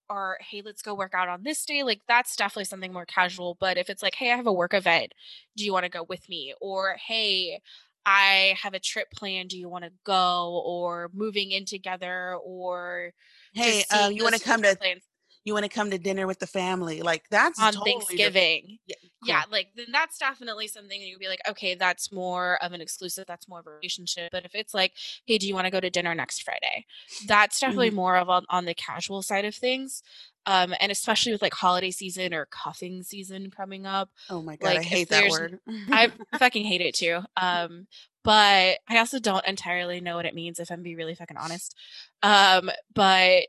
[0.10, 1.84] or hey, let's go work out on this day.
[1.84, 3.58] Like that's definitely something more casual.
[3.60, 5.14] But if it's like, hey, I have a work event,
[5.56, 6.54] do you want to go with me?
[6.62, 7.62] Or hey,
[8.06, 9.50] I have a trip planned.
[9.50, 10.62] Do you want to go?
[10.66, 12.36] Or moving in together?
[12.44, 13.12] Or
[13.54, 15.04] hey, um, you want to come to plans.
[15.44, 17.02] you want to come to dinner with the family?
[17.02, 18.78] Like that's on totally Thanksgiving.
[18.88, 19.10] Yeah, cool.
[19.28, 23.26] yeah, like then that's definitely something you'd be like, okay, that's more of an exclusive.
[23.28, 24.30] That's more of a relationship.
[24.32, 24.94] But if it's like,
[25.26, 26.86] hey, do you want to go to dinner next Friday?
[27.28, 27.96] That's definitely mm-hmm.
[27.98, 30.04] more of on, on the casual side of things
[30.46, 34.68] um and especially with like holiday season or cuffing season coming up oh my god
[34.68, 35.60] like, i hate that word
[35.92, 37.88] i fucking hate it too um
[38.24, 41.76] but i also don't entirely know what it means if i'm being really fucking honest
[42.24, 43.44] um but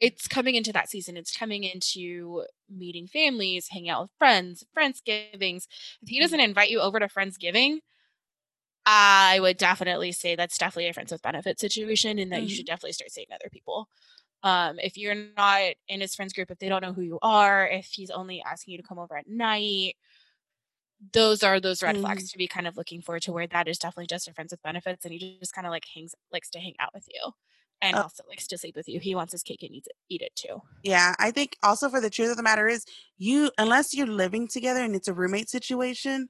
[0.00, 5.66] it's coming into that season it's coming into meeting families hanging out with friends friendsgivings
[6.02, 6.48] if he doesn't mm-hmm.
[6.48, 7.78] invite you over to friendsgiving
[8.86, 12.48] I would definitely say that's definitely a friends with benefit situation and that mm-hmm.
[12.48, 13.88] you should definitely start seeing other people.
[14.44, 17.66] Um, if you're not in his friends group, if they don't know who you are,
[17.66, 19.96] if he's only asking you to come over at night,
[21.12, 22.02] those are those red mm.
[22.02, 24.52] flags to be kind of looking for to where that is definitely just a friends
[24.52, 27.32] with benefits and he just kind of like hangs likes to hang out with you
[27.82, 29.00] and uh, also likes to sleep with you.
[29.00, 30.62] He wants his cake and needs it, eat it too.
[30.82, 32.84] Yeah, I think also for the truth of the matter is
[33.18, 36.28] you unless you're living together and it's a roommate situation,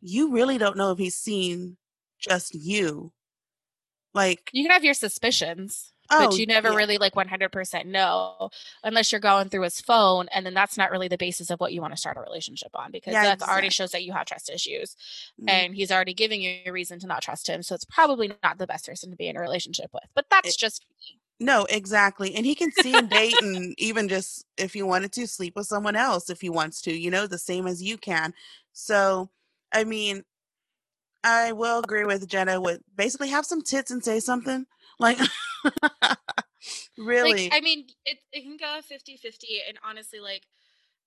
[0.00, 1.76] you really don't know if he's seen
[2.18, 3.12] just you.
[4.14, 5.92] Like you can have your suspicions.
[6.10, 6.76] Oh, but you never yeah.
[6.76, 8.50] really like 100% know
[8.84, 11.72] unless you're going through his phone and then that's not really the basis of what
[11.72, 13.52] you want to start a relationship on because yeah, that exactly.
[13.52, 14.96] already shows that you have trust issues
[15.40, 15.48] mm-hmm.
[15.48, 18.58] and he's already giving you a reason to not trust him so it's probably not
[18.58, 21.18] the best person to be in a relationship with but that's it, just me.
[21.40, 25.26] no exactly and he can see and date and even just if he wanted to
[25.26, 28.32] sleep with someone else if he wants to you know the same as you can
[28.72, 29.28] so
[29.72, 30.22] i mean
[31.24, 34.66] i will agree with jenna Would basically have some tits and say something
[34.98, 35.18] like,
[36.98, 37.48] really?
[37.48, 39.46] Like, I mean, it, it can go 50 50.
[39.68, 40.42] And honestly, like,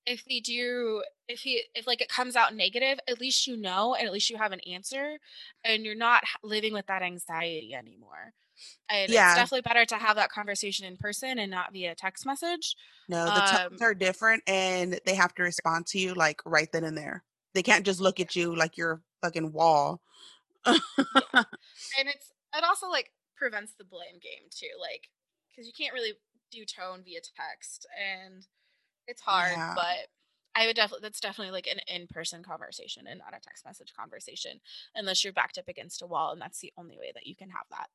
[0.06, 3.96] if they do, if he, if like it comes out negative, at least you know,
[3.96, 5.18] and at least you have an answer,
[5.64, 8.34] and you're not living with that anxiety anymore.
[8.90, 9.32] And yeah.
[9.32, 12.76] it's definitely better to have that conversation in person and not via text message.
[13.08, 16.68] No, the um, tones are different and they have to respond to you like right
[16.72, 17.24] then and there.
[17.54, 20.02] They can't just look at you like you're a fucking wall.
[20.66, 20.74] yeah.
[21.98, 24.68] And it's and also like prevents the blame game too.
[24.80, 25.10] Like,
[25.50, 26.14] because you can't really
[26.52, 28.46] do tone via text, and
[29.08, 29.54] it's hard.
[29.54, 29.74] Yeah.
[29.76, 30.10] But
[30.56, 33.94] I would definitely that's definitely like an in person conversation and not a text message
[33.98, 34.60] conversation,
[34.96, 37.50] unless you're backed up against a wall, and that's the only way that you can
[37.50, 37.88] have that.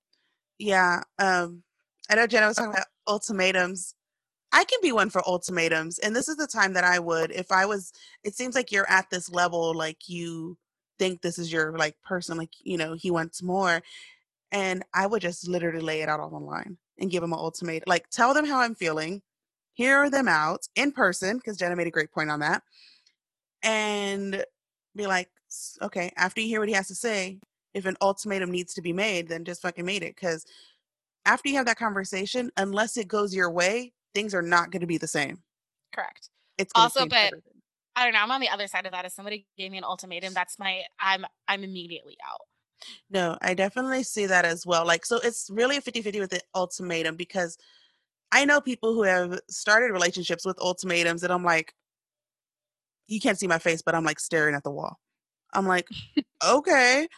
[0.58, 1.62] Yeah, um,
[2.10, 3.94] I know Jenna was talking about ultimatums.
[4.52, 7.50] I can be one for ultimatums, and this is the time that I would if
[7.52, 7.92] I was.
[8.22, 10.56] It seems like you're at this level, like you
[10.98, 13.82] think this is your like person, like you know he wants more
[14.54, 17.38] and I would just literally lay it out on the line and give them an
[17.40, 17.84] ultimatum.
[17.88, 19.20] Like, tell them how I'm feeling,
[19.72, 22.62] hear them out in person, because Jenna made a great point on that,
[23.64, 24.44] and
[24.94, 25.28] be like,
[25.82, 27.40] okay, after you hear what he has to say,
[27.74, 30.14] if an ultimatum needs to be made, then just fucking made it.
[30.14, 30.46] Because
[31.26, 34.86] after you have that conversation, unless it goes your way, things are not going to
[34.86, 35.42] be the same.
[35.92, 36.30] Correct.
[36.58, 37.50] It's also, but everything.
[37.96, 38.20] I don't know.
[38.20, 39.04] I'm on the other side of that.
[39.04, 42.42] If somebody gave me an ultimatum, that's my I'm I'm immediately out.
[43.10, 44.86] No, I definitely see that as well.
[44.86, 47.56] Like, so it's really a 50 50 with the ultimatum because
[48.32, 51.74] I know people who have started relationships with ultimatums and I'm like,
[53.06, 54.98] you can't see my face, but I'm like staring at the wall.
[55.52, 55.88] I'm like,
[56.44, 57.08] okay.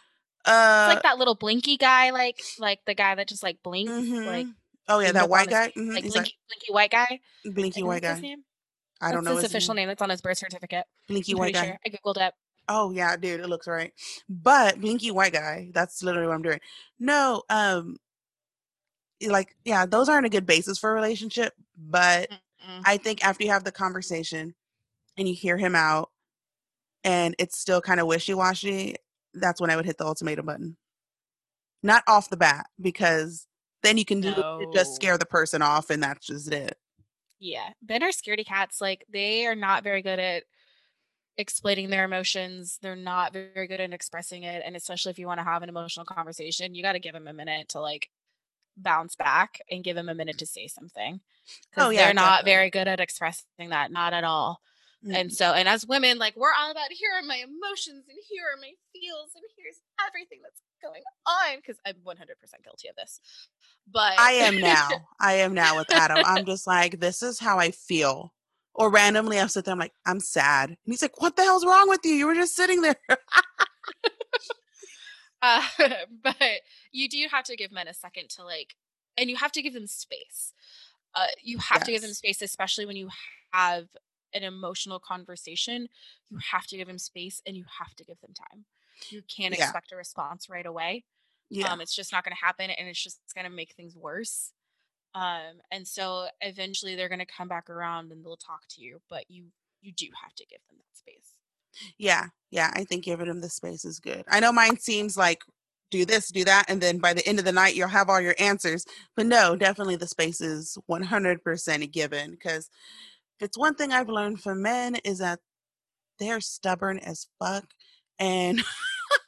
[0.45, 3.91] Uh, it's like that little blinky guy, like like the guy that just like blinks,
[3.91, 4.25] mm-hmm.
[4.25, 4.47] like
[4.87, 5.89] oh yeah, that white guy, mm-hmm.
[5.89, 8.37] like blinky, like, blinky white guy, blinky white guy.
[9.01, 9.83] I don't That's know his, his official name.
[9.83, 9.87] name.
[9.89, 10.85] That's on his birth certificate.
[11.07, 11.65] Blinky white guy.
[11.65, 11.79] Sure.
[11.85, 12.33] I googled it.
[12.69, 13.93] Oh yeah, dude, it looks right.
[14.29, 16.59] But blinky white guy, that's literally what I'm doing.
[16.99, 17.97] No, um
[19.25, 22.81] like yeah, those aren't a good basis for a relationship, but Mm-mm.
[22.85, 24.53] I think after you have the conversation
[25.17, 26.11] and you hear him out
[27.03, 28.95] and it's still kind of wishy-washy,
[29.33, 30.77] that's when I would hit the ultimatum button.
[31.83, 33.47] Not off the bat because
[33.83, 34.69] then you can no.
[34.73, 36.77] just scare the person off and that's just it.
[37.39, 37.69] Yeah.
[37.87, 38.81] Men are scaredy cats.
[38.81, 40.43] Like they are not very good at
[41.37, 42.79] explaining their emotions.
[42.81, 44.63] They're not very good at expressing it.
[44.65, 47.27] And especially if you want to have an emotional conversation, you got to give them
[47.27, 48.09] a minute to like
[48.75, 51.19] bounce back and give them a minute to say something.
[51.77, 52.05] Oh, yeah.
[52.05, 52.51] They're not definitely.
[52.51, 54.59] very good at expressing that, not at all.
[55.05, 55.15] Mm-hmm.
[55.15, 58.43] And so, and as women, like we're all about here are my emotions and here
[58.53, 63.19] are my feels and here's everything that's going on because I'm 100% guilty of this.
[63.89, 64.89] But I am now.
[65.19, 66.23] I am now with Adam.
[66.25, 68.33] I'm just like, this is how I feel.
[68.77, 70.69] Or randomly, I'll sit there, I'm like, I'm sad.
[70.69, 72.11] And he's like, what the hell's wrong with you?
[72.11, 72.95] You were just sitting there.
[75.41, 75.63] uh,
[76.23, 76.35] but
[76.91, 78.75] you do have to give men a second to like,
[79.17, 80.53] and you have to give them space.
[81.15, 81.85] Uh, you have yes.
[81.85, 83.09] to give them space, especially when you
[83.51, 83.87] have
[84.33, 85.87] an emotional conversation.
[86.29, 88.65] You have to give them space and you have to give them time.
[89.09, 89.63] You can't yeah.
[89.63, 91.03] expect a response right away.
[91.49, 91.71] Yeah.
[91.71, 94.51] Um, it's just not going to happen and it's just going to make things worse.
[95.17, 99.01] Um, and so eventually they're going to come back around and they'll talk to you,
[99.09, 99.45] but you
[99.81, 101.33] you do have to give them that space.
[101.97, 104.25] Yeah, yeah, I think giving them the space is good.
[104.29, 105.41] I know mine seems like
[105.89, 108.21] do this, do that, and then by the end of the night you'll have all
[108.21, 108.85] your answers.
[109.15, 112.69] But no, definitely the space is 100% a given because
[113.39, 115.39] if it's one thing I've learned from men is that
[116.19, 117.65] they're stubborn as fuck
[118.19, 118.61] and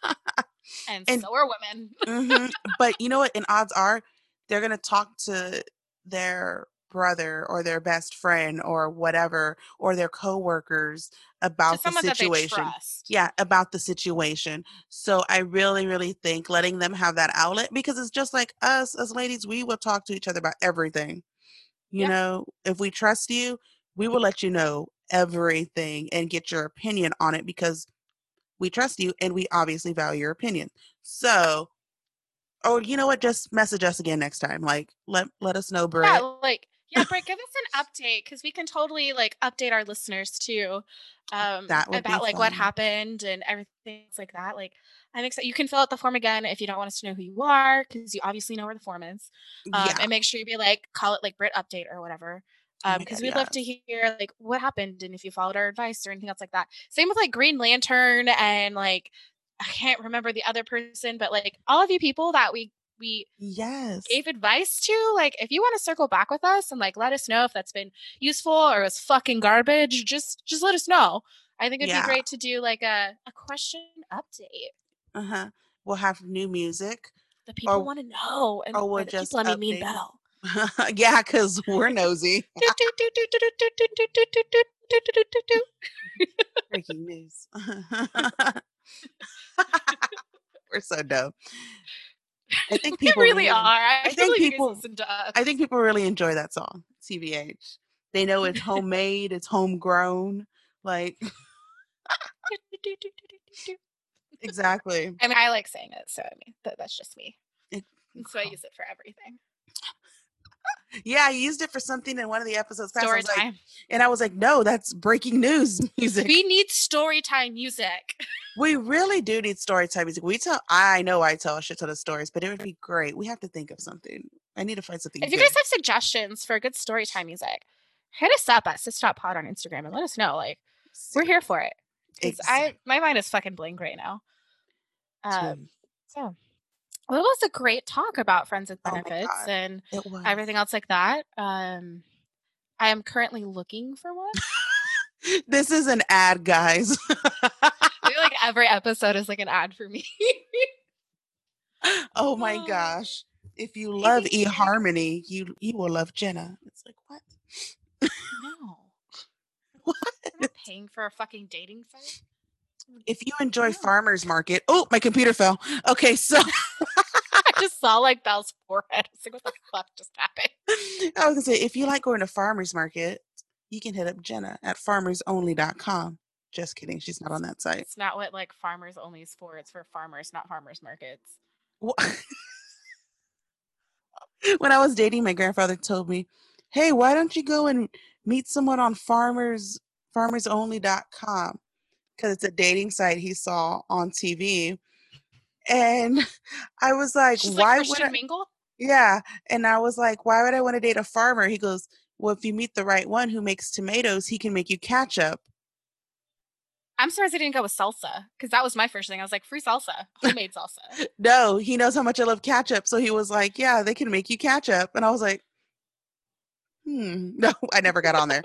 [0.88, 1.90] and, and so are women.
[2.06, 2.46] mm-hmm,
[2.78, 3.32] but you know what?
[3.34, 4.04] And odds are
[4.50, 5.64] they're gonna talk to
[6.10, 12.66] their brother or their best friend or whatever or their coworkers about the situation.
[13.07, 14.64] Yeah, about the situation.
[14.89, 18.95] So I really, really think letting them have that outlet because it's just like us
[18.99, 21.24] as ladies, we will talk to each other about everything.
[21.91, 22.07] You yeah.
[22.07, 23.60] know, if we trust you,
[23.95, 27.88] we will let you know everything and get your opinion on it because
[28.60, 30.70] we trust you and we obviously value your opinion.
[31.01, 31.70] So,
[32.64, 33.22] oh, you know what?
[33.22, 34.62] Just message us again next time.
[34.62, 36.10] Like, let let us know, Britt.
[36.10, 39.84] Yeah, like yeah, Britt, give us an update because we can totally like update our
[39.84, 40.82] listeners too
[41.32, 44.55] um, about like what happened and everything like that.
[44.55, 44.74] Like,
[45.14, 45.47] I'm excited.
[45.47, 47.24] You can fill out the form again if you don't want us to know who
[47.24, 49.30] you are because you obviously know where the form is.
[49.74, 49.97] Um, yeah.
[50.01, 52.43] And make sure you be like, call it like Britt update or whatever
[52.97, 56.07] because um, we'd love to hear like what happened and if you followed our advice
[56.07, 56.68] or anything else like that.
[56.89, 59.12] Same with like Green Lantern and like
[59.60, 63.26] I can't remember the other person, but like all of you people that we we
[63.38, 66.97] yes gave advice to, like if you want to circle back with us and like
[66.97, 70.88] let us know if that's been useful or was fucking garbage, just just let us
[70.88, 71.22] know.
[71.60, 72.01] I think it'd yeah.
[72.01, 74.72] be great to do like a, a question update.
[75.14, 75.49] Uh-huh.
[75.86, 77.12] We'll have new music.
[77.47, 78.64] The people want to know.
[78.66, 80.20] And or we'll just I mean Mean Bell.
[80.95, 82.45] yeah, because we're nosy.
[86.72, 87.47] Breaking news.
[90.72, 91.34] we're so dumb.
[92.72, 93.55] I think people really, really, are.
[93.55, 94.80] I, I think people.
[95.36, 97.78] I think people really enjoy that song, CVH.
[98.13, 100.47] They know it's homemade, it's homegrown.
[100.84, 101.17] Like
[104.41, 105.15] exactly.
[105.22, 107.38] I mean, I like saying it, so I mean, that, that's just me.
[107.72, 107.84] It,
[108.28, 108.51] so I oh.
[108.51, 109.38] use it for everything
[111.03, 112.91] yeah, I used it for something in one of the episodes.
[112.91, 113.47] Story time.
[113.47, 113.55] Like,
[113.89, 116.28] and I was like, no, that's breaking news music.
[116.28, 118.16] We need story time music.
[118.57, 120.24] we really do need story time music.
[120.24, 122.78] We tell, I know I tell a shit ton of stories, but it would be
[122.82, 123.16] great.
[123.16, 124.30] We have to think of something.
[124.57, 125.22] I need to find something.
[125.22, 125.38] If good.
[125.38, 127.66] you guys have suggestions for good story time music,
[128.12, 128.82] hit us up at
[129.16, 130.36] Pod on Instagram and let us know.
[130.36, 130.60] Like,
[131.16, 131.74] we're here for it.
[132.22, 132.53] Exactly.
[132.53, 134.22] I my mind is fucking blank right now.
[135.24, 135.70] Um,
[136.07, 136.36] so
[137.10, 139.82] well, it was a great talk about friends with oh benefits oh and
[140.26, 141.26] everything else like that.
[141.38, 142.03] Um,
[142.80, 144.32] I am currently looking for one.
[145.47, 146.97] this is an ad, guys.
[147.62, 150.05] like every episode is like an ad for me.
[152.16, 153.24] oh my gosh.
[153.55, 156.57] If you love eHarmony, you you will love Jenna.
[156.66, 157.22] It's like what?
[158.01, 158.78] no.
[159.84, 159.97] What?
[160.26, 162.22] I'm not paying for a fucking dating site.
[163.06, 165.60] If you enjoy farmers market, oh, my computer fell.
[165.88, 166.38] Okay, so
[167.34, 169.06] I just saw like Belle's forehead.
[169.06, 170.50] I was like, what the fuck just happened?
[171.18, 173.22] I was gonna say, if you like going to farmers market,
[173.70, 176.18] you can hit up Jenna at farmersonly.com.
[176.52, 177.80] Just kidding, she's not on that site.
[177.80, 179.58] It's not what like farmers only is for.
[179.58, 181.38] It's for farmers, not farmers markets.
[184.58, 186.28] when I was dating, my grandfather told me,
[186.72, 187.88] "Hey, why don't you go and
[188.26, 189.80] meet someone on farmers
[190.16, 191.60] farmersonly.com?"
[192.20, 194.78] Because it's a dating site he saw on TV.
[195.70, 196.20] And
[196.82, 198.45] I was like, She's why like would I mingle?
[198.78, 199.22] Yeah.
[199.47, 201.47] And I was like, why would I want to date a farmer?
[201.47, 204.70] He goes, Well, if you meet the right one who makes tomatoes, he can make
[204.70, 205.39] you ketchup.
[206.97, 209.22] I'm surprised I didn't go with salsa because that was my first thing.
[209.22, 211.05] I was like, free salsa, homemade salsa.
[211.17, 212.88] no, he knows how much I love ketchup.
[212.88, 214.91] So he was like, Yeah, they can make you ketchup.
[214.95, 215.43] And I was like,
[216.86, 217.32] Hmm.
[217.38, 218.41] No, I never got on there.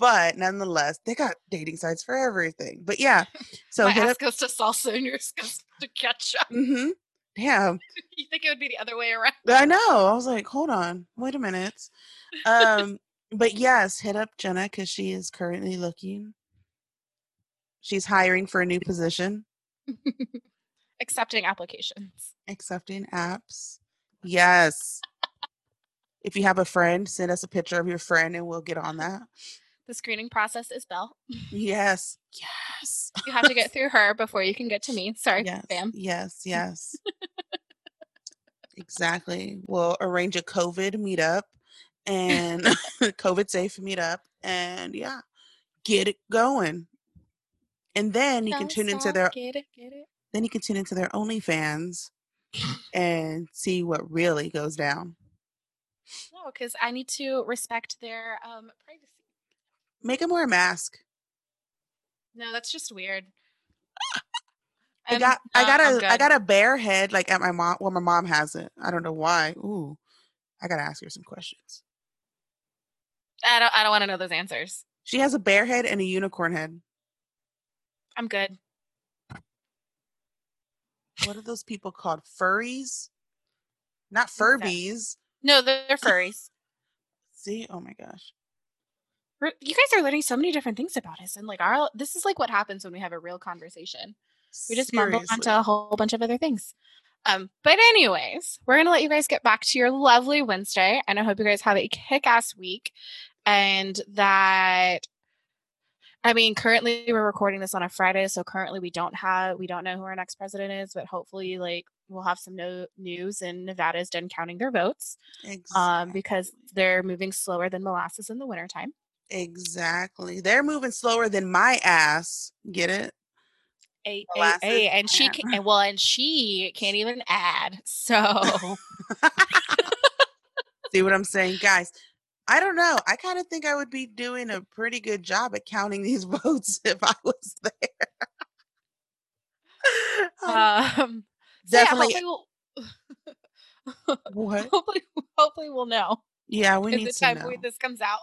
[0.00, 2.80] But nonetheless, they got dating sites for everything.
[2.84, 3.26] But yeah,
[3.70, 6.48] so my ass up- goes to salsa and yours goes to ketchup.
[6.50, 6.88] Mm-hmm.
[7.36, 7.78] Damn.
[8.16, 9.34] you think it would be the other way around?
[9.46, 10.06] I know.
[10.06, 11.80] I was like, hold on, wait a minute.
[12.46, 12.98] Um,
[13.30, 16.34] but yes, hit up Jenna because she is currently looking.
[17.82, 19.44] She's hiring for a new position.
[21.00, 22.34] Accepting applications.
[22.48, 23.78] Accepting apps.
[24.22, 25.00] Yes.
[26.22, 28.76] if you have a friend, send us a picture of your friend and we'll get
[28.76, 29.22] on that.
[29.90, 31.16] The screening process is Belle.
[31.50, 32.16] Yes.
[32.32, 33.10] Yes.
[33.26, 35.14] You have to get through her before you can get to me.
[35.18, 35.66] Sorry, yes.
[35.68, 35.90] Bam.
[35.96, 36.94] Yes, yes.
[38.76, 39.58] exactly.
[39.66, 41.42] We'll arrange a COVID meetup
[42.06, 42.62] and
[43.02, 45.22] COVID safe meetup and yeah,
[45.84, 46.86] get it going.
[47.96, 50.06] And then you can tune into their get it, get it.
[50.32, 52.10] Then you can tune into their OnlyFans
[52.94, 55.16] and see what really goes down.
[56.32, 59.08] No, because I need to respect their um, privacy.
[60.02, 60.96] Make them wear a mask.
[62.34, 63.26] No, that's just weird.
[65.08, 67.90] I got I got a I got a bear head like at my mom well
[67.90, 68.70] my mom has it.
[68.80, 69.54] I don't know why.
[69.56, 69.98] Ooh.
[70.62, 71.82] I gotta ask her some questions.
[73.44, 74.84] I don't I don't want to know those answers.
[75.04, 76.80] She has a bear head and a unicorn head.
[78.16, 78.58] I'm good.
[81.24, 82.20] What are those people called?
[82.40, 83.08] Furries?
[84.10, 85.16] Not Furbies.
[85.42, 86.50] No, they're furries.
[87.34, 87.66] See?
[87.70, 88.32] Oh my gosh.
[89.42, 92.24] You guys are learning so many different things about us, and like our this is
[92.24, 94.14] like what happens when we have a real conversation.
[94.68, 96.74] We just mumble onto a whole bunch of other things.
[97.26, 101.18] Um, but anyways, we're gonna let you guys get back to your lovely Wednesday, and
[101.18, 102.92] I hope you guys have a kick-ass week,
[103.46, 105.06] and that
[106.22, 109.66] I mean, currently we're recording this on a Friday, so currently we don't have we
[109.66, 113.40] don't know who our next president is, but hopefully, like we'll have some no news
[113.40, 115.64] and Nevada is done counting their votes, exactly.
[115.76, 118.92] um, because they're moving slower than molasses in the wintertime.
[119.30, 122.52] Exactly, they're moving slower than my ass.
[122.70, 123.12] Get it?
[124.06, 127.80] A, a, a, and she can, and well, and she can't even add.
[127.84, 128.40] So,
[130.92, 131.92] see what I'm saying, guys?
[132.48, 132.98] I don't know.
[133.06, 136.24] I kind of think I would be doing a pretty good job at counting these
[136.44, 137.72] votes if I was there.
[140.46, 141.24] um, um
[141.68, 142.14] definitely.
[142.14, 142.46] yeah, hopefully we'll,
[144.32, 144.68] what?
[144.70, 145.02] Hopefully,
[145.38, 146.16] hopefully we'll know.
[146.48, 147.52] Yeah, we need the to time know.
[147.62, 148.18] this comes out.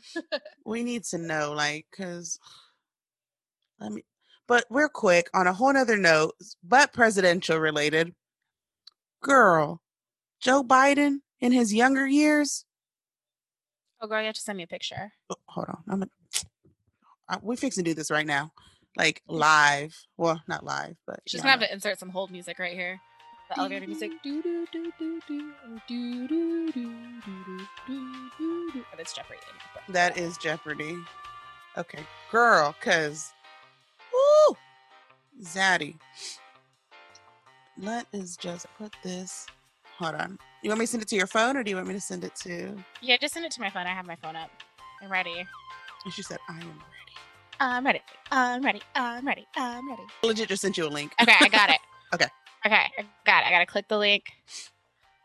[0.64, 2.38] we need to know, like, because
[3.80, 4.04] let me.
[4.48, 8.12] But we're quick on a whole other note, but presidential related.
[9.22, 9.80] Girl,
[10.40, 12.64] Joe Biden in his younger years
[14.02, 15.12] Oh, girl, you have to send me a picture.
[15.30, 15.84] Oh, hold on.
[15.88, 18.50] I'm a, we're fixing to do this right now,
[18.96, 19.96] like live.
[20.16, 23.00] Well, not live, but she's gonna have to insert some hold music right here.
[23.54, 24.12] The elevator music.
[28.90, 29.40] But it's Jeopardy.
[29.88, 30.96] That is Jeopardy.
[31.76, 32.00] Okay,
[32.30, 33.32] girl, cause
[34.12, 34.56] woo,
[35.42, 35.96] Zaddy.
[37.78, 39.46] Let us just put this
[39.98, 40.38] Hold on.
[40.62, 42.00] You want me to send it to your phone or do you want me to
[42.00, 42.74] send it to?
[43.02, 43.86] Yeah, just send it to my phone.
[43.86, 44.50] I have my phone up.
[45.02, 45.46] I'm ready.
[46.04, 46.80] And she said, I am ready.
[47.60, 48.00] I'm ready.
[48.30, 48.82] I'm ready.
[48.94, 49.46] I'm ready.
[49.56, 50.02] I'm ready.
[50.24, 51.12] Legit just sent you a link.
[51.20, 51.78] Okay, I got it.
[52.14, 52.26] okay.
[52.64, 53.46] Okay, I got it.
[53.46, 54.24] I gotta click the link.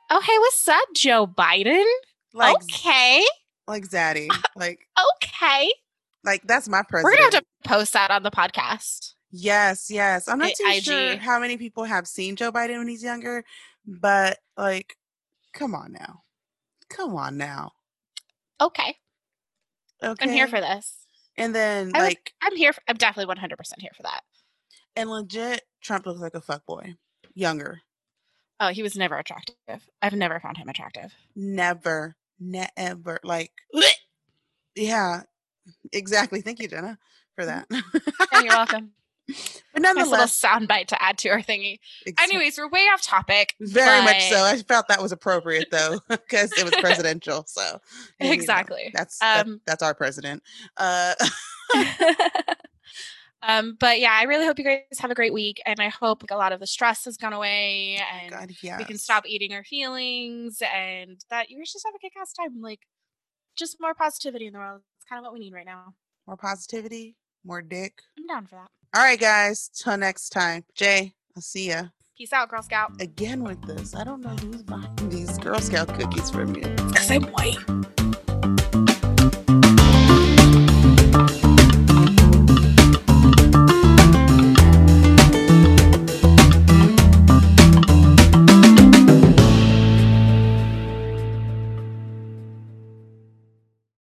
[0.09, 1.85] Oh, hey, what's up, Joe Biden?
[2.33, 3.23] Like, okay.
[3.67, 4.27] Like Zaddy.
[4.55, 4.79] Like
[5.17, 5.71] okay.
[6.23, 7.03] Like that's my president.
[7.05, 9.13] We're gonna have to post that on the podcast.
[9.31, 10.27] Yes, yes.
[10.27, 10.83] I'm not too IG.
[10.83, 13.43] sure how many people have seen Joe Biden when he's younger,
[13.85, 14.97] but like,
[15.53, 16.23] come on now.
[16.89, 17.73] Come on now.
[18.59, 18.95] Okay.
[20.03, 20.25] Okay.
[20.25, 20.95] I'm here for this.
[21.37, 24.21] And then I like I'm here for, I'm definitely 100% here for that.
[24.95, 26.95] And legit Trump looks like a fuck boy.
[27.37, 27.81] Younger.
[28.59, 29.55] Oh, he was never attractive.
[30.01, 31.13] I've never found him attractive.
[31.35, 32.15] Never.
[32.39, 33.19] Never.
[33.23, 33.51] Like
[34.75, 35.21] Yeah.
[35.93, 36.41] Exactly.
[36.41, 36.97] Thank you, Jenna,
[37.35, 37.67] for that.
[37.69, 38.91] yeah, you're welcome.
[39.73, 41.79] But nonetheless, nice little soundbite to add to our thingy.
[42.05, 42.35] Exactly.
[42.37, 43.55] Anyways, we're way off topic.
[43.59, 44.05] Very but...
[44.05, 44.41] much so.
[44.41, 47.43] I felt that was appropriate though, because it was presidential.
[47.45, 47.81] So
[48.21, 50.41] exactly, you know, that's um, that, that's our president.
[50.77, 51.13] Uh,
[53.41, 56.23] um, but yeah, I really hope you guys have a great week, and I hope
[56.23, 58.79] like, a lot of the stress has gone away, oh and God, yes.
[58.79, 62.61] we can stop eating our feelings, and that you guys just have a kick-ass time.
[62.61, 62.81] Like,
[63.57, 64.81] just more positivity in the world.
[64.97, 65.93] It's kind of what we need right now.
[66.27, 68.01] More positivity, more dick.
[68.17, 68.69] I'm down for that.
[68.95, 69.69] All right, guys.
[69.69, 70.63] Till next time.
[70.75, 71.85] Jay, I'll see ya.
[72.17, 72.93] Peace out, Girl Scout.
[72.99, 73.95] Again with this.
[73.95, 76.61] I don't know who's buying these Girl Scout cookies from you.
[76.61, 77.57] Because I'm white.